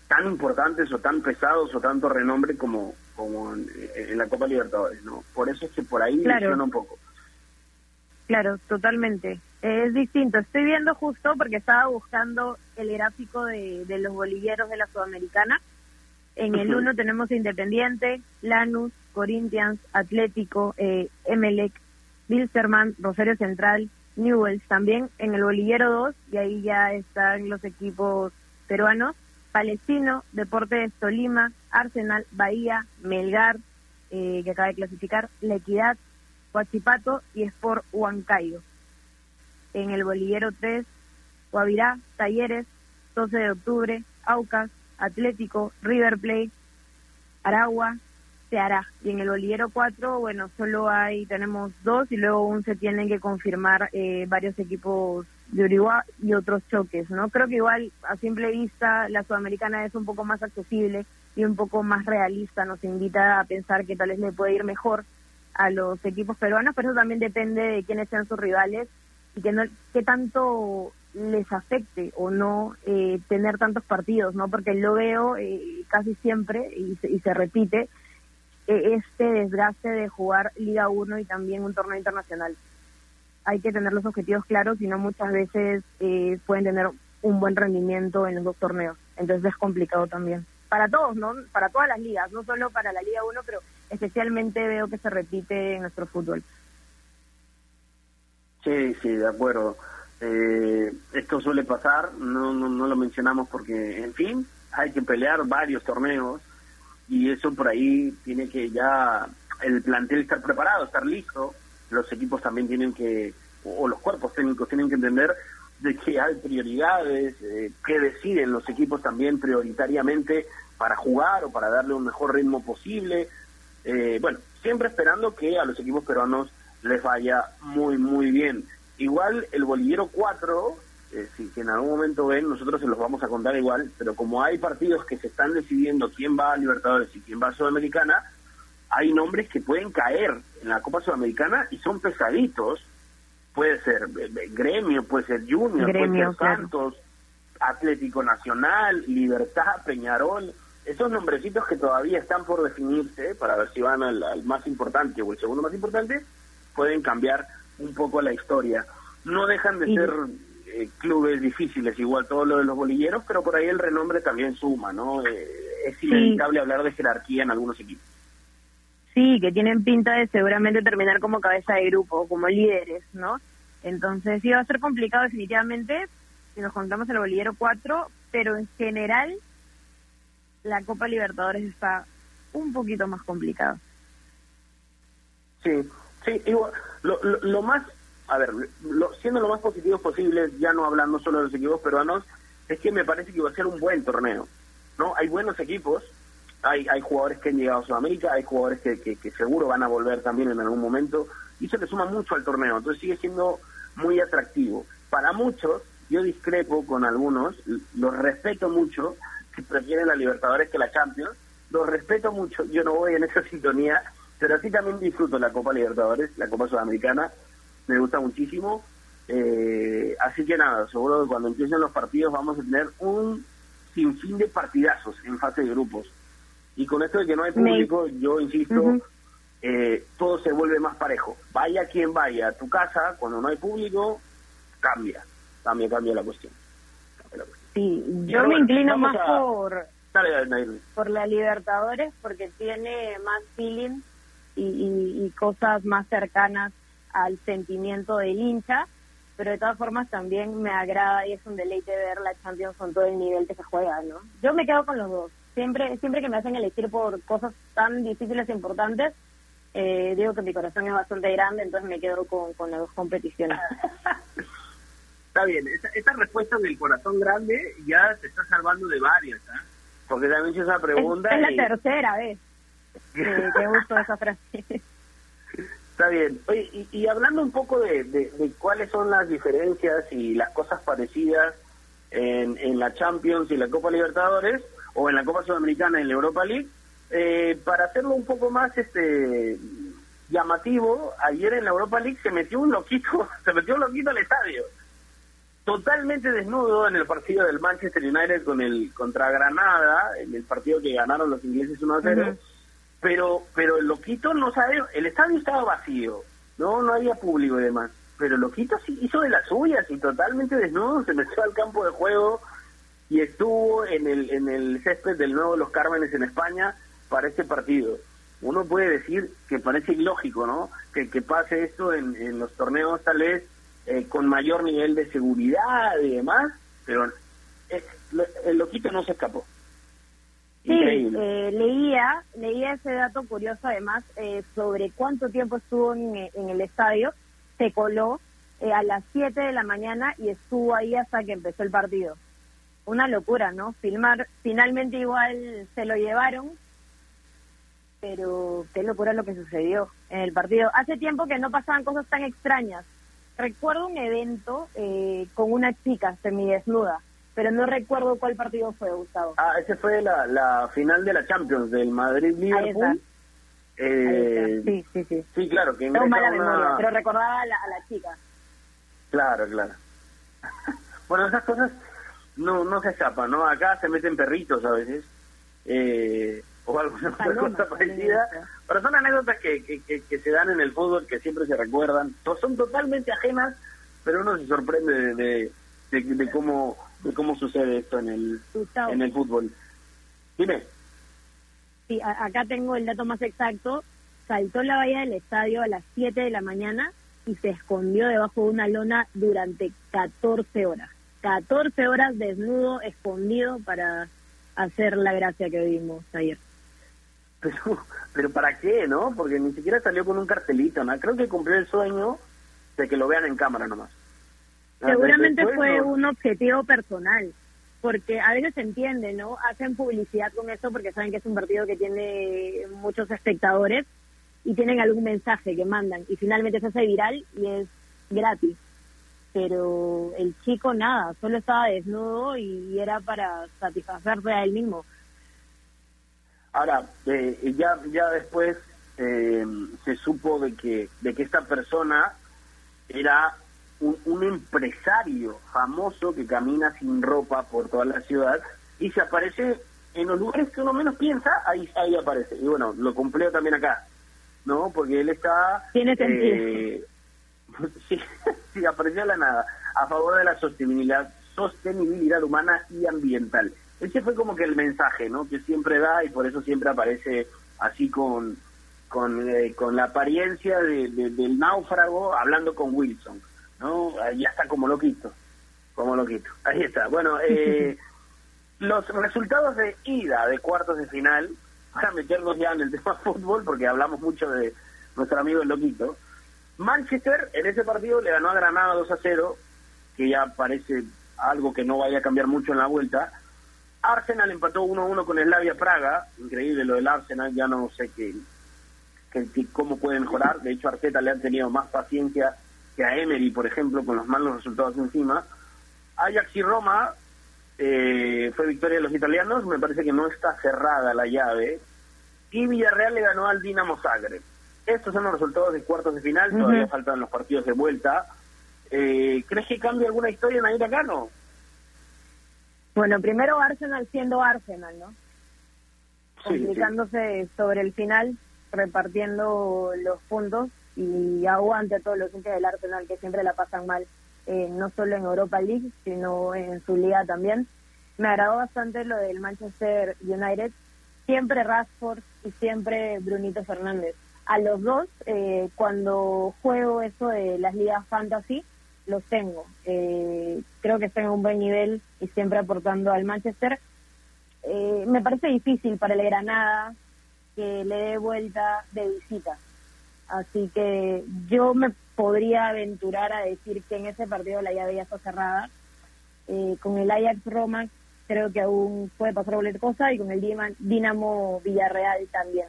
[0.08, 5.24] tan importantes o tan pesados o tanto renombre como como en, la Copa Libertadores, ¿no?
[5.34, 6.62] Por eso es que por ahí Claro.
[6.62, 6.98] un poco.
[8.26, 9.40] Claro, totalmente.
[9.62, 10.38] Es distinto.
[10.38, 15.60] Estoy viendo justo porque estaba buscando el gráfico de, de los bolilleros de la Sudamericana.
[16.34, 16.80] En el Ujú.
[16.80, 21.72] 1 tenemos Independiente, Lanús, Corinthians, Atlético, eh, Emelec,
[22.28, 24.62] Wilstermann, Rosario Central, Newells.
[24.68, 28.32] También en el bolillero 2, y ahí ya están los equipos
[28.66, 29.16] peruanos,
[29.56, 33.56] Palestino, Deportes Tolima, Arsenal, Bahía, Melgar,
[34.10, 35.96] eh, que acaba de clasificar, La Equidad,
[36.52, 38.60] Huachipato y Sport Huancayo.
[39.72, 40.84] En el bolillero 3,
[41.52, 42.66] Guavirá, Talleres,
[43.14, 46.50] 12 de octubre, Aucas, Atlético, River Plate,
[47.42, 47.96] Aragua,
[48.50, 48.86] Ceará.
[49.02, 53.08] Y en el bolillero 4, bueno, solo hay, tenemos dos y luego aún se tienen
[53.08, 57.28] que confirmar eh, varios equipos de Uruguay y otros choques, ¿no?
[57.28, 61.54] Creo que igual a simple vista la sudamericana es un poco más accesible y un
[61.54, 65.04] poco más realista, nos invita a pensar que tal vez le puede ir mejor
[65.54, 68.88] a los equipos peruanos, pero eso también depende de quiénes sean sus rivales
[69.34, 74.48] y que no qué tanto les afecte o no eh, tener tantos partidos, ¿no?
[74.48, 77.88] Porque lo veo eh, casi siempre y se, y se repite
[78.66, 82.56] eh, este desgaste de jugar Liga 1 y también un torneo internacional.
[83.46, 86.90] Hay que tener los objetivos claros y no muchas veces eh, pueden tener
[87.22, 88.98] un buen rendimiento en los dos torneos.
[89.16, 90.44] Entonces es complicado también.
[90.68, 91.32] Para todos, ¿no?
[91.52, 95.08] Para todas las ligas, no solo para la Liga 1, pero especialmente veo que se
[95.08, 96.42] repite en nuestro fútbol.
[98.62, 99.76] Sí, sí, de acuerdo.
[100.20, 105.46] Eh, esto suele pasar, no, no, no lo mencionamos porque, en fin, hay que pelear
[105.46, 106.40] varios torneos
[107.08, 109.26] y eso por ahí tiene que ya
[109.62, 111.54] el plantel estar preparado, estar listo.
[111.90, 113.32] Los equipos también tienen que,
[113.64, 115.34] o los cuerpos técnicos tienen que entender
[115.80, 120.46] de que hay prioridades, eh, que deciden los equipos también prioritariamente
[120.78, 123.28] para jugar o para darle un mejor ritmo posible.
[123.84, 126.50] Eh, bueno, siempre esperando que a los equipos peruanos
[126.82, 128.64] les vaya muy, muy bien.
[128.98, 130.76] Igual el bolillero 4,
[131.12, 134.14] eh, si que en algún momento ven, nosotros se los vamos a contar igual, pero
[134.14, 137.54] como hay partidos que se están decidiendo quién va a Libertadores y quién va a
[137.54, 138.24] Sudamericana,
[138.90, 142.84] hay nombres que pueden caer en la Copa Sudamericana y son pesaditos.
[143.54, 146.56] Puede ser eh, eh, Gremio, puede ser Junior, Gremio, puede ser claro.
[146.56, 146.94] Santos,
[147.60, 150.52] Atlético Nacional, Libertad, Peñarol,
[150.84, 155.22] esos nombrecitos que todavía están por definirse para ver si van al, al más importante
[155.22, 156.24] o el segundo más importante,
[156.74, 157.46] pueden cambiar
[157.78, 158.86] un poco la historia.
[159.24, 160.12] No dejan de ser
[160.66, 164.54] eh, clubes difíciles, igual todo lo de los bolilleros, pero por ahí el renombre también
[164.54, 165.26] suma, ¿no?
[165.26, 165.48] Eh,
[165.86, 168.04] es inevitable hablar de jerarquía en algunos equipos.
[169.16, 173.40] Sí, que tienen pinta de seguramente terminar como cabeza de grupo, como líderes, ¿no?
[173.82, 176.06] Entonces sí va a ser complicado definitivamente
[176.54, 179.34] si nos contamos el bolillero 4, pero en general
[180.64, 182.04] la Copa Libertadores está
[182.52, 183.78] un poquito más complicada.
[185.62, 185.88] Sí,
[186.26, 187.86] sí, igual, lo, lo, lo más,
[188.28, 188.50] a ver,
[188.82, 192.22] lo, siendo lo más positivos posible, ya no hablando solo de los equipos peruanos,
[192.68, 194.46] es que me parece que va a ser un buen torneo,
[194.98, 195.14] ¿no?
[195.16, 196.04] Hay buenos equipos,
[196.62, 199.88] hay, hay jugadores que han llegado a Sudamérica, hay jugadores que, que, seguro van a
[199.88, 201.28] volver también en algún momento,
[201.60, 203.60] y eso le suma mucho al torneo, entonces sigue siendo
[203.96, 204.86] muy atractivo.
[205.10, 207.56] Para muchos, yo discrepo con algunos,
[207.94, 209.16] los respeto mucho,
[209.54, 211.36] que prefieren la Libertadores que la Champions,
[211.70, 214.02] los respeto mucho, yo no voy en esa sintonía,
[214.38, 217.30] pero sí también disfruto la Copa Libertadores, la Copa Sudamericana,
[217.86, 218.84] me gusta muchísimo.
[219.28, 223.44] Eh, así que nada, seguro que cuando empiecen los partidos vamos a tener un
[223.94, 226.06] sinfín de partidazos en fase de grupos.
[226.76, 228.98] Y con esto de que no hay público, yo insisto,
[229.62, 231.36] eh, todo se vuelve más parejo.
[231.52, 234.20] Vaya quien vaya a tu casa, cuando no hay público,
[234.80, 235.24] cambia,
[235.64, 236.52] cambia, cambia la cuestión.
[237.16, 237.70] Cambia la cuestión.
[237.74, 240.80] Sí, yo me bueno, inclino más a- por Dale, Nair.
[240.94, 244.00] por la Libertadores porque tiene más feeling
[244.54, 246.72] y, y- y cosas más cercanas
[247.12, 248.86] al sentimiento del hincha,
[249.36, 252.94] pero de todas formas también me agrada y es un deleite ver la Champions con
[252.94, 254.20] todo el nivel que se juega, ¿no?
[254.42, 255.32] Yo me quedo con los dos.
[255.56, 259.14] Siempre siempre que me hacen elegir por cosas tan difíciles e importantes,
[259.72, 262.92] eh, digo que mi corazón es bastante grande, entonces me quedo con, con las dos
[262.92, 263.58] competiciones.
[265.28, 269.62] Está bien, esta, esta respuesta del corazón grande ya te está salvando de varias, ¿ah?
[270.08, 272.38] Porque también hice esa pregunta es, es y- la tercera vez
[273.14, 274.64] que, que uso esa frase.
[275.90, 276.38] Está bien.
[276.48, 280.50] Oye, y, y hablando un poco de, de- de cuáles son las diferencias y las
[280.50, 281.54] cosas parecidas
[282.10, 284.62] en, en la Champions y la Copa Libertadores,
[284.96, 286.68] o en la Copa Sudamericana en la Europa League,
[287.10, 289.56] eh, para hacerlo un poco más este
[290.28, 294.18] llamativo, ayer en la Europa League se metió un loquito, se metió un loquito al
[294.18, 294.64] estadio.
[295.64, 300.80] totalmente desnudo en el partido del Manchester United con el contra Granada, en el partido
[300.80, 302.36] que ganaron los ingleses 1 a 0.
[303.00, 306.22] Pero, pero el loquito no sabe, el estadio estaba vacío,
[306.56, 307.90] no, no había público y demás.
[308.18, 311.84] Pero el loquito sí hizo de las suyas y totalmente desnudo se metió al campo
[311.84, 312.40] de juego
[313.08, 316.76] y estuvo en el, en el césped del nuevo Los Cármenes en España
[317.08, 317.96] para este partido.
[318.42, 320.70] Uno puede decir que parece ilógico, ¿no?
[320.92, 323.44] Que, que pase esto en, en los torneos tal vez
[323.86, 326.52] eh, con mayor nivel de seguridad y demás,
[326.84, 327.06] pero
[327.70, 327.84] eh,
[328.44, 329.44] el loquito no se escapó.
[330.64, 336.50] Sí, eh, leía, leía ese dato curioso además eh, sobre cuánto tiempo estuvo en, en
[336.50, 337.14] el estadio.
[337.56, 338.20] Se coló
[338.60, 342.16] eh, a las 7 de la mañana y estuvo ahí hasta que empezó el partido.
[342.86, 343.72] Una locura, ¿no?
[343.74, 346.52] Filmar, finalmente igual se lo llevaron,
[348.00, 350.70] pero qué locura lo que sucedió en el partido.
[350.72, 352.84] Hace tiempo que no pasaban cosas tan extrañas.
[353.36, 357.00] Recuerdo un evento eh, con una chica semidesnuda
[357.36, 359.34] pero no recuerdo cuál partido fue, Gustavo.
[359.36, 362.98] Ah, ese fue la, la final de la Champions del Madrid-Liverpool.
[363.76, 365.24] Eh, sí, sí, sí.
[365.34, 365.76] Sí, claro.
[365.76, 368.16] Que Tengo mala memoria, pero recordaba a la, a la chica.
[369.10, 369.74] Claro, claro.
[371.08, 371.70] bueno, esas cosas
[372.36, 373.46] no no se escapan, ¿no?
[373.46, 375.04] Acá se meten perritos a veces.
[375.64, 378.28] Eh, o alguna cosa parecida.
[378.66, 382.14] Pero son anécdotas que, que, que, se dan en el fútbol que siempre se recuerdan.
[382.40, 383.56] Son totalmente ajenas,
[384.04, 385.52] pero uno se sorprende de,
[385.92, 388.40] de, de cómo de cómo sucede esto en el,
[388.90, 389.50] en el fútbol.
[390.36, 390.62] Dime.
[391.88, 393.84] Sí, acá tengo el dato más exacto.
[394.26, 396.92] Saltó la valla del estadio a las 7 de la mañana
[397.26, 400.90] y se escondió debajo de una lona durante 14 horas.
[401.26, 404.08] 14 horas desnudo, escondido para
[404.54, 406.38] hacer la gracia que vimos ayer.
[407.40, 407.78] Pero,
[408.14, 409.12] pero ¿para qué, no?
[409.14, 410.98] Porque ni siquiera salió con un cartelito, ¿no?
[410.98, 412.18] Creo que cumplió el sueño
[412.76, 413.90] de que lo vean en cámara nomás.
[414.80, 417.32] Seguramente fue un objetivo personal,
[417.82, 419.36] porque a veces se entiende, ¿no?
[419.48, 423.86] Hacen publicidad con esto porque saben que es un partido que tiene muchos espectadores
[424.42, 427.68] y tienen algún mensaje que mandan y finalmente se hace viral y es
[428.10, 428.56] gratis.
[429.36, 434.86] Pero el chico nada, solo estaba desnudo y era para satisfacerse a él mismo.
[436.54, 438.56] Ahora, eh, ya ya después
[438.96, 439.44] eh,
[439.84, 442.14] se supo de que de que esta persona
[442.88, 443.36] era
[443.80, 448.40] un, un, empresario famoso que camina sin ropa por toda la ciudad
[448.78, 449.60] y se aparece
[449.92, 452.36] en los lugares que uno menos piensa, ahí, ahí aparece.
[452.36, 453.86] Y bueno, lo cumplió también acá,
[454.46, 454.72] ¿no?
[454.74, 455.62] Porque él está...
[455.74, 456.86] Tiene eh,
[457.88, 458.00] sí,
[458.54, 463.52] sí, la nada, a favor de la sostenibilidad, sostenibilidad humana y ambiental.
[463.80, 465.28] Ese fue como que el mensaje, ¿no?
[465.28, 467.26] Que siempre da y por eso siempre aparece
[467.58, 468.36] así con
[468.88, 473.20] con, eh, con la apariencia de, de, del náufrago hablando con Wilson.
[473.60, 473.94] ¿no?
[474.14, 475.12] Ya está como loquito,
[475.74, 476.30] como loquito.
[476.44, 476.88] Ahí está.
[476.88, 477.76] Bueno, eh,
[478.58, 481.30] los resultados de ida de cuartos de final,
[481.72, 484.54] para meternos ya en el tema fútbol, porque hablamos mucho de
[484.96, 485.96] nuestro amigo el loquito,
[486.58, 489.36] Manchester en ese partido le ganó a Granada 2 a 0,
[489.96, 490.84] que ya parece
[491.18, 493.12] algo que no vaya a cambiar mucho en la vuelta.
[493.82, 498.14] Arsenal empató 1-1 con Slavia Praga, increíble lo del Arsenal, ya no sé qué,
[499.12, 500.40] qué, cómo puede mejorar.
[500.40, 502.36] De hecho, Arteta le han tenido más paciencia
[502.74, 505.24] que a Emery, por ejemplo, con los malos resultados encima.
[505.96, 506.94] Ajax y Roma
[507.58, 511.60] eh, fue victoria de los italianos, me parece que no está cerrada la llave.
[512.30, 514.22] Y Villarreal le ganó al Dinamo Zagreb.
[514.66, 518.06] Estos son los resultados de cuartos de final, todavía faltan los partidos de vuelta.
[518.70, 521.08] Eh, ¿Crees que cambia alguna historia en acá, no?
[522.74, 524.92] Bueno, primero Arsenal siendo Arsenal, ¿no?
[526.24, 528.18] Complicándose sobre el final,
[528.50, 533.66] repartiendo los puntos y aguante a todos los hinchas del Arsenal que siempre la pasan
[533.66, 533.86] mal,
[534.26, 537.46] eh, no solo en Europa League, sino en su liga también.
[537.98, 540.50] Me agradó bastante lo del Manchester United,
[541.06, 543.94] siempre Rashford y siempre Brunito Fernández.
[544.26, 548.44] A los dos, eh, cuando juego eso de las ligas fantasy,
[548.86, 549.46] los tengo.
[549.64, 553.58] Eh, creo que están en un buen nivel y siempre aportando al Manchester.
[554.42, 556.74] Eh, me parece difícil para el Granada
[557.34, 559.36] que le dé vuelta de visita
[560.08, 564.82] Así que yo me podría aventurar a decir que en ese partido la llave ya
[564.82, 565.50] está cerrada.
[566.28, 567.68] Eh, con el Ajax Roma
[568.06, 570.20] creo que aún puede pasar cualquier cosa y con el
[570.58, 572.46] Dinamo Villarreal también.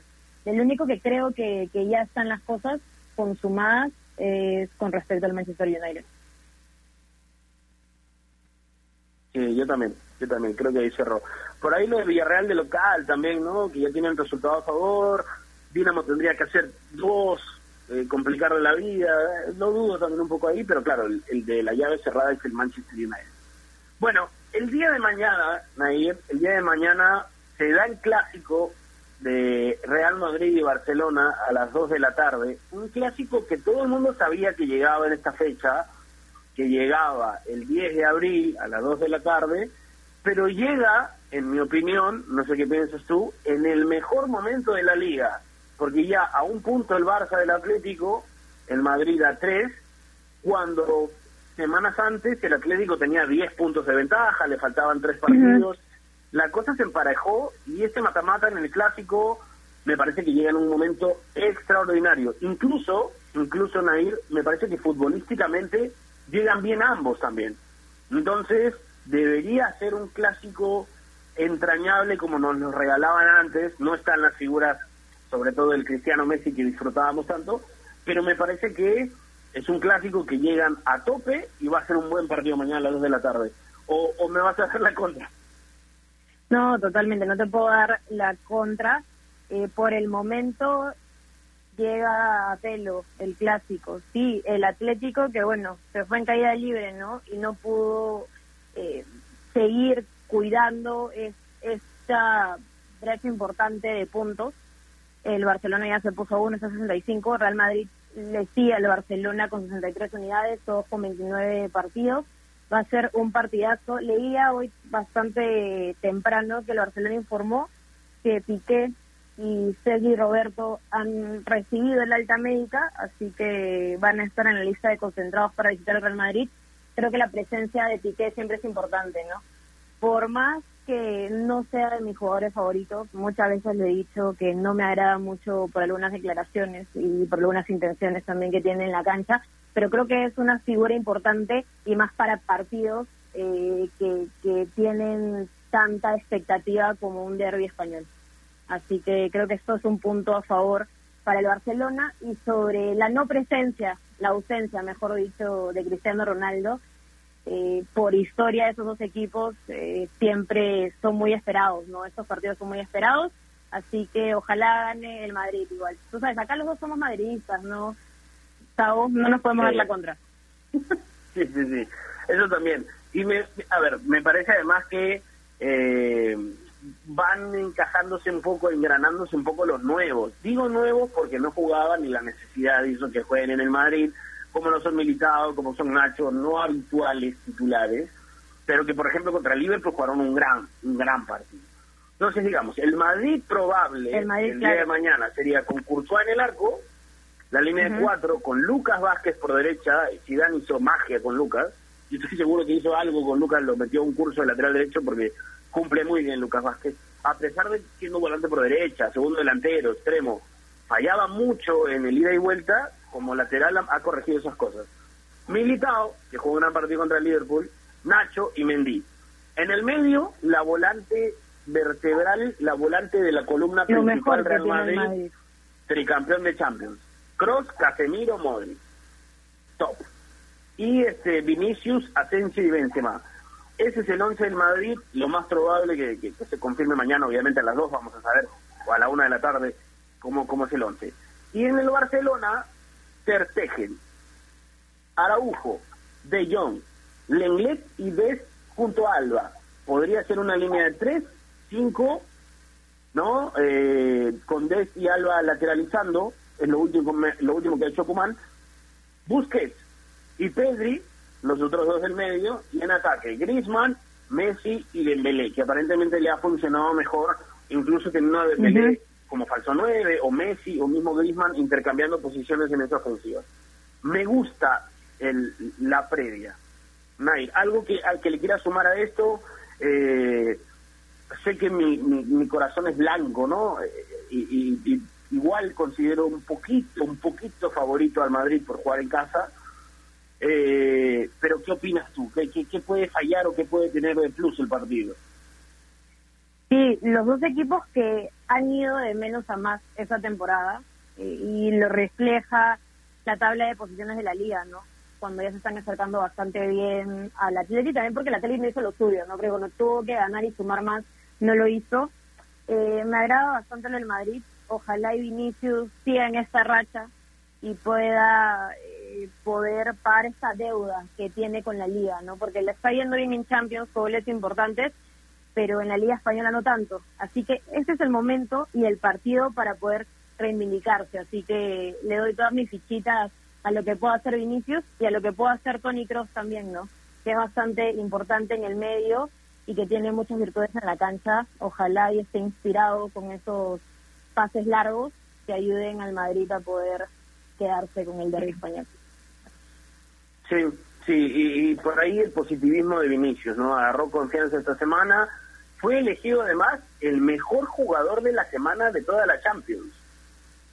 [0.48, 2.80] El único que creo que, que ya están las cosas
[3.18, 6.06] consumadas es con respecto al Manchester United.
[9.34, 11.22] Sí, yo también, yo también creo que ahí cerró.
[11.60, 13.70] Por ahí lo de Villarreal de local también, ¿no?
[13.70, 15.26] Que ya tienen resultado a favor,
[15.74, 17.42] Dinamo tendría que hacer dos,
[17.90, 19.14] eh, complicarle la vida,
[19.58, 22.46] lo dudo también un poco ahí, pero claro, el, el de la llave cerrada es
[22.46, 23.32] el Manchester United.
[24.00, 27.26] Bueno, el día de mañana, Nair, el día de mañana
[27.58, 28.72] se da el clásico
[29.20, 33.84] de Real Madrid y Barcelona a las 2 de la tarde, un clásico que todo
[33.84, 35.86] el mundo sabía que llegaba en esta fecha,
[36.56, 39.70] que llegaba el 10 de abril a las 2 de la tarde,
[40.24, 44.84] pero llega, en mi opinión, no sé qué piensas tú, en el mejor momento de
[44.84, 45.42] la liga,
[45.78, 48.26] porque ya a un punto el Barça del Atlético,
[48.68, 49.72] el Madrid a 3,
[50.42, 51.10] cuando
[51.56, 55.80] semanas antes el Atlético tenía 10 puntos de ventaja, le faltaban 3 partidos,
[56.32, 59.40] la cosa se emparejó y este matamata en el clásico
[59.86, 62.36] me parece que llega en un momento extraordinario.
[62.42, 65.94] Incluso, incluso Nair, me parece que futbolísticamente
[66.30, 67.56] llegan bien ambos también.
[68.12, 68.76] Entonces,
[69.06, 70.88] debería ser un clásico
[71.38, 73.80] entrañable como nos lo regalaban antes.
[73.80, 74.78] No están las figuras,
[75.30, 77.62] sobre todo el Cristiano Messi que disfrutábamos tanto,
[78.04, 79.10] pero me parece que
[79.54, 82.78] es un clásico que llegan a tope y va a ser un buen partido mañana
[82.78, 83.52] a las 2 de la tarde.
[83.86, 85.30] O, o me vas a hacer la contra.
[86.50, 89.04] No, totalmente, no te puedo dar la contra.
[89.50, 90.92] Eh, por el momento
[91.78, 94.02] llega a pelo el clásico.
[94.14, 97.22] Sí, el Atlético que bueno, se fue en caída libre, ¿no?
[97.32, 98.28] Y no pudo
[98.76, 99.06] eh,
[99.54, 102.58] seguir cuidando es, esta
[103.02, 104.54] brecha importante de puntos.
[105.24, 107.38] El Barcelona ya se puso a 1, está 65.
[107.38, 112.26] Real Madrid le sigue al Barcelona con 63 unidades, todos con 29 partidos
[112.72, 114.00] va a ser un partidazo.
[114.00, 117.70] Leía hoy bastante temprano que el Barcelona informó
[118.24, 118.92] que Piqué
[119.38, 124.64] y Sergi Roberto han recibido el alta médica, así que van a estar en la
[124.64, 126.50] lista de concentrados para visitar el Real Madrid.
[126.96, 129.42] Creo que la presencia de Piqué siempre es importante, ¿no?
[130.00, 134.56] Por más que no sea de mis jugadores favoritos, muchas veces le he dicho que
[134.56, 138.94] no me agrada mucho por algunas declaraciones y por algunas intenciones también que tiene en
[138.94, 144.28] la cancha, pero creo que es una figura importante y más para partidos eh, que,
[144.42, 148.08] que tienen tanta expectativa como un derby español.
[148.70, 150.88] Así que creo que esto es un punto a favor
[151.26, 156.80] para el Barcelona y sobre la no presencia, la ausencia, mejor dicho, de Cristiano Ronaldo,
[157.50, 162.06] eh, por historia de esos dos equipos eh, siempre son muy esperados, ¿no?
[162.06, 163.32] Estos partidos son muy esperados,
[163.72, 165.96] así que ojalá gane el Madrid igual.
[166.12, 167.96] Tú sabes, acá los dos somos madridistas, ¿no?
[168.60, 170.18] Gustavo, no nos podemos dar la contra.
[171.34, 171.88] Sí, sí, sí,
[172.30, 172.84] eso también.
[173.14, 175.22] Y me, a ver, me parece además que
[175.60, 176.36] eh,
[177.06, 180.34] van encajándose un poco, engranándose un poco los nuevos.
[180.42, 184.12] Digo nuevos porque no jugaban y la necesidad hizo que jueguen en el Madrid,
[184.60, 188.10] como no son militados, como son Nacho, no habituales titulares,
[188.66, 191.64] pero que por ejemplo contra Liverpool jugaron un gran, un gran partido.
[192.14, 196.40] Entonces, digamos, el Madrid probable El Madrid, día de mañana sería con Courtois en el
[196.40, 196.80] arco,
[197.52, 199.94] la línea de cuatro, con Lucas Vázquez por derecha,
[200.26, 201.68] Zidane hizo magia con Lucas,
[202.10, 204.74] yo estoy seguro que hizo algo con Lucas, lo metió a un curso de lateral
[204.74, 205.32] derecho porque
[205.70, 210.42] cumple muy bien Lucas Vázquez, a pesar de siendo volante por derecha, segundo delantero, extremo,
[210.88, 214.86] fallaba mucho en el ida y vuelta, como lateral ha, ha corregido esas cosas.
[215.48, 217.70] Militao, que jugó un gran partido contra el Liverpool,
[218.04, 219.04] Nacho y Mendy.
[219.56, 221.34] En el medio, la volante
[221.66, 225.32] vertebral, la volante de la columna Lo principal Real Madrid, Madrid.
[225.88, 227.00] tricampeón de Champions.
[227.38, 228.78] Cross, Casemiro, Modric.
[229.78, 229.96] Top.
[230.78, 233.22] Y este Vinicius, Asensio y Benzema.
[233.78, 237.28] Ese es el 11 del Madrid, lo más probable que, que- que se confirme mañana,
[237.28, 238.48] obviamente a las 2 vamos a saber,
[238.88, 239.76] o a la 1 de la tarde,
[240.20, 241.14] cómo, cómo es el 11.
[241.54, 242.66] Y en el Barcelona,
[243.28, 244.00] Ter Stegen,
[245.18, 245.82] Araujo,
[246.24, 246.80] De Jong,
[247.28, 248.42] Lenglet y Des
[248.74, 249.52] junto a Alba.
[249.86, 251.24] Podría ser una línea de 3,
[251.70, 252.22] 5,
[253.14, 253.52] ¿no?
[253.60, 258.38] Eh, con Des y Alba lateralizando, es lo último, lo último que ha hecho Kuman.
[259.26, 259.76] Busquets
[260.38, 261.02] y Pedri,
[261.42, 263.98] los otros dos del medio, y en ataque Griezmann,
[264.30, 267.36] Messi y Dembélé, que aparentemente le ha funcionado mejor,
[267.68, 269.00] incluso teniendo a Dembélé Ujú.
[269.28, 273.42] Como falso 9, o Messi, o mismo Griezmann, intercambiando posiciones en esa ofensiva.
[274.04, 276.56] Me gusta el, la previa.
[277.20, 279.42] Nair, algo que al que le quiera sumar a esto,
[279.80, 280.60] eh,
[281.44, 283.82] sé que mi, mi, mi corazón es blanco, ¿no?
[283.82, 283.92] Eh,
[284.30, 285.02] Y, y-
[285.32, 289.52] igual considero un poquito, un poquito favorito al Madrid por jugar en casa.
[290.40, 292.32] Eh, pero ¿qué opinas tú?
[292.34, 295.16] ¿Qué, qué, qué puede fallar o qué puede tener de plus el partido?
[296.70, 300.82] Sí, los dos equipos que han ido de menos a más esa temporada
[301.18, 302.80] eh, y lo refleja
[303.26, 304.80] la tabla de posiciones de la liga, ¿no?
[305.20, 308.82] Cuando ya se están acercando bastante bien al Atleti, también porque el Atleti no hizo
[308.82, 309.38] lo suyo, ¿no?
[309.38, 311.04] Pero cuando tuvo que ganar y sumar más,
[311.40, 312.10] no lo hizo.
[312.68, 314.42] Eh, me agrada bastante lo del Madrid.
[314.68, 317.08] Ojalá y Vinicius siga en esta racha
[317.62, 322.38] y pueda eh, poder pagar esta deuda que tiene con la liga, ¿no?
[322.38, 324.94] Porque le está yendo bien en Champions, goles importantes,
[325.58, 327.02] pero en la liga española no tanto.
[327.18, 330.06] Así que este es el momento y el partido para poder
[330.38, 331.18] reivindicarse.
[331.18, 333.32] Así que le doy todas mis fichitas
[333.64, 336.72] a lo que pueda hacer Vinicius y a lo que pueda hacer Tony Cross también,
[336.72, 336.88] ¿no?
[337.24, 339.32] Que es bastante importante en el medio
[339.66, 341.48] y que tiene muchas virtudes en la cancha.
[341.58, 343.82] Ojalá y esté inspirado con esos
[344.36, 345.12] pases largos
[345.48, 347.06] que ayuden al Madrid a poder
[347.58, 348.86] quedarse con el derby español.
[350.50, 350.58] Sí,
[351.08, 353.76] sí, y, y, por ahí el positivismo de Vinicius, ¿no?
[353.76, 355.28] Agarró confianza esta semana,
[355.78, 359.94] fue elegido además el mejor jugador de la semana de toda la Champions.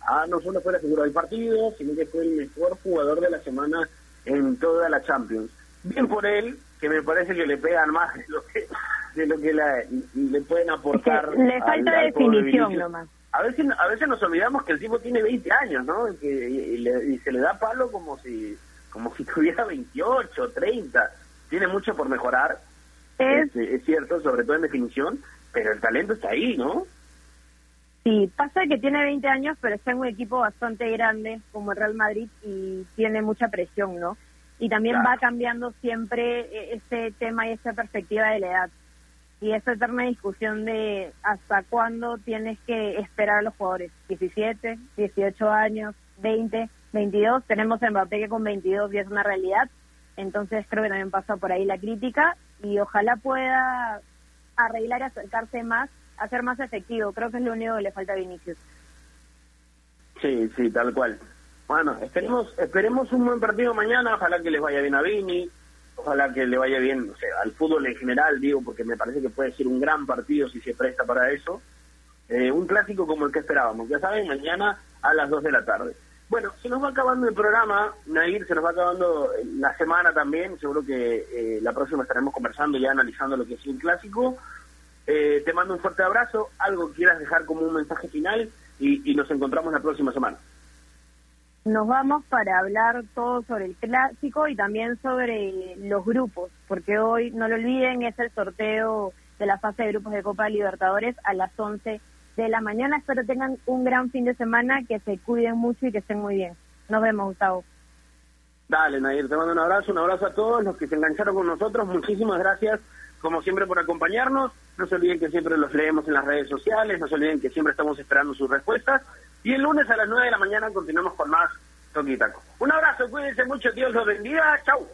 [0.07, 3.31] Ah, no solo fue la figura del partido, sino que fue el mejor jugador de
[3.31, 3.89] la semana
[4.25, 5.51] en toda la Champions.
[5.83, 8.67] Bien por él, que me parece que le pegan más de lo que,
[9.15, 9.83] de lo que la,
[10.15, 11.31] le pueden aportar.
[11.31, 13.09] Es que le falta al, al definición nomás.
[13.33, 16.07] A veces, a veces nos olvidamos que el tipo tiene 20 años, ¿no?
[16.21, 18.57] Que, y, le, y se le da palo como si
[18.91, 21.11] como si tuviera 28, 30.
[21.51, 22.59] Tiene mucho por mejorar,
[23.19, 25.21] Es, es, es cierto, sobre todo en definición,
[25.53, 26.85] pero el talento está ahí, ¿no?
[28.05, 31.79] Sí, pasa que tiene 20 años, pero está en un equipo bastante grande como el
[31.79, 34.19] Real Madrid y tiene mucha presión, ¿no?
[34.59, 35.09] Y también Claro.
[35.11, 38.71] va cambiando siempre eh, ese tema y esa perspectiva de la edad.
[39.41, 43.91] Y esa eterna discusión de hasta cuándo tienes que esperar a los jugadores.
[44.09, 47.45] 17, 18 años, 20, 22.
[47.47, 49.69] Tenemos a Mbappé que con 22 ya es una realidad.
[50.17, 54.01] Entonces creo que también pasa por ahí la crítica y ojalá pueda
[54.57, 57.13] arreglar y acercarse más, a ser más efectivo.
[57.13, 58.59] Creo que es lo único que le falta a Vinicius.
[60.21, 61.19] Sí, sí, tal cual.
[61.67, 65.51] Bueno, esperemos, esperemos un buen partido mañana, ojalá que les vaya bien a Vini,
[65.97, 69.23] ojalá que le vaya bien o sea, al fútbol en general, digo, porque me parece
[69.23, 71.63] que puede ser un gran partido si se presta para eso.
[72.29, 75.65] Eh, un clásico como el que esperábamos, ya saben, mañana a las 2 de la
[75.65, 75.95] tarde.
[76.29, 80.59] Bueno, se nos va acabando el programa, Nair, se nos va acabando la semana también,
[80.59, 84.37] seguro que eh, la próxima estaremos conversando ya analizando lo que es un clásico.
[85.07, 89.15] Eh, te mando un fuerte abrazo, algo quieras dejar como un mensaje final y, y
[89.15, 90.39] nos encontramos la próxima semana.
[91.65, 97.31] Nos vamos para hablar todo sobre el clásico y también sobre los grupos, porque hoy,
[97.31, 101.33] no lo olviden, es el sorteo de la fase de grupos de Copa Libertadores a
[101.33, 102.01] las 11
[102.37, 102.99] de la mañana.
[102.99, 106.37] Espero tengan un gran fin de semana, que se cuiden mucho y que estén muy
[106.37, 106.55] bien.
[106.89, 107.65] Nos vemos, Gustavo.
[108.69, 111.47] Dale, Nair, te mando un abrazo, un abrazo a todos los que se engancharon con
[111.47, 111.87] nosotros.
[111.87, 112.81] Muchísimas gracias,
[113.21, 114.53] como siempre, por acompañarnos.
[114.79, 117.51] No se olviden que siempre los leemos en las redes sociales, no se olviden que
[117.51, 119.03] siempre estamos esperando sus respuestas.
[119.43, 121.51] Y el lunes a las 9 de la mañana continuamos con más
[121.93, 122.43] Toquitaco.
[122.59, 124.61] Un abrazo, cuídense mucho, Dios los bendiga.
[124.65, 124.87] Chau.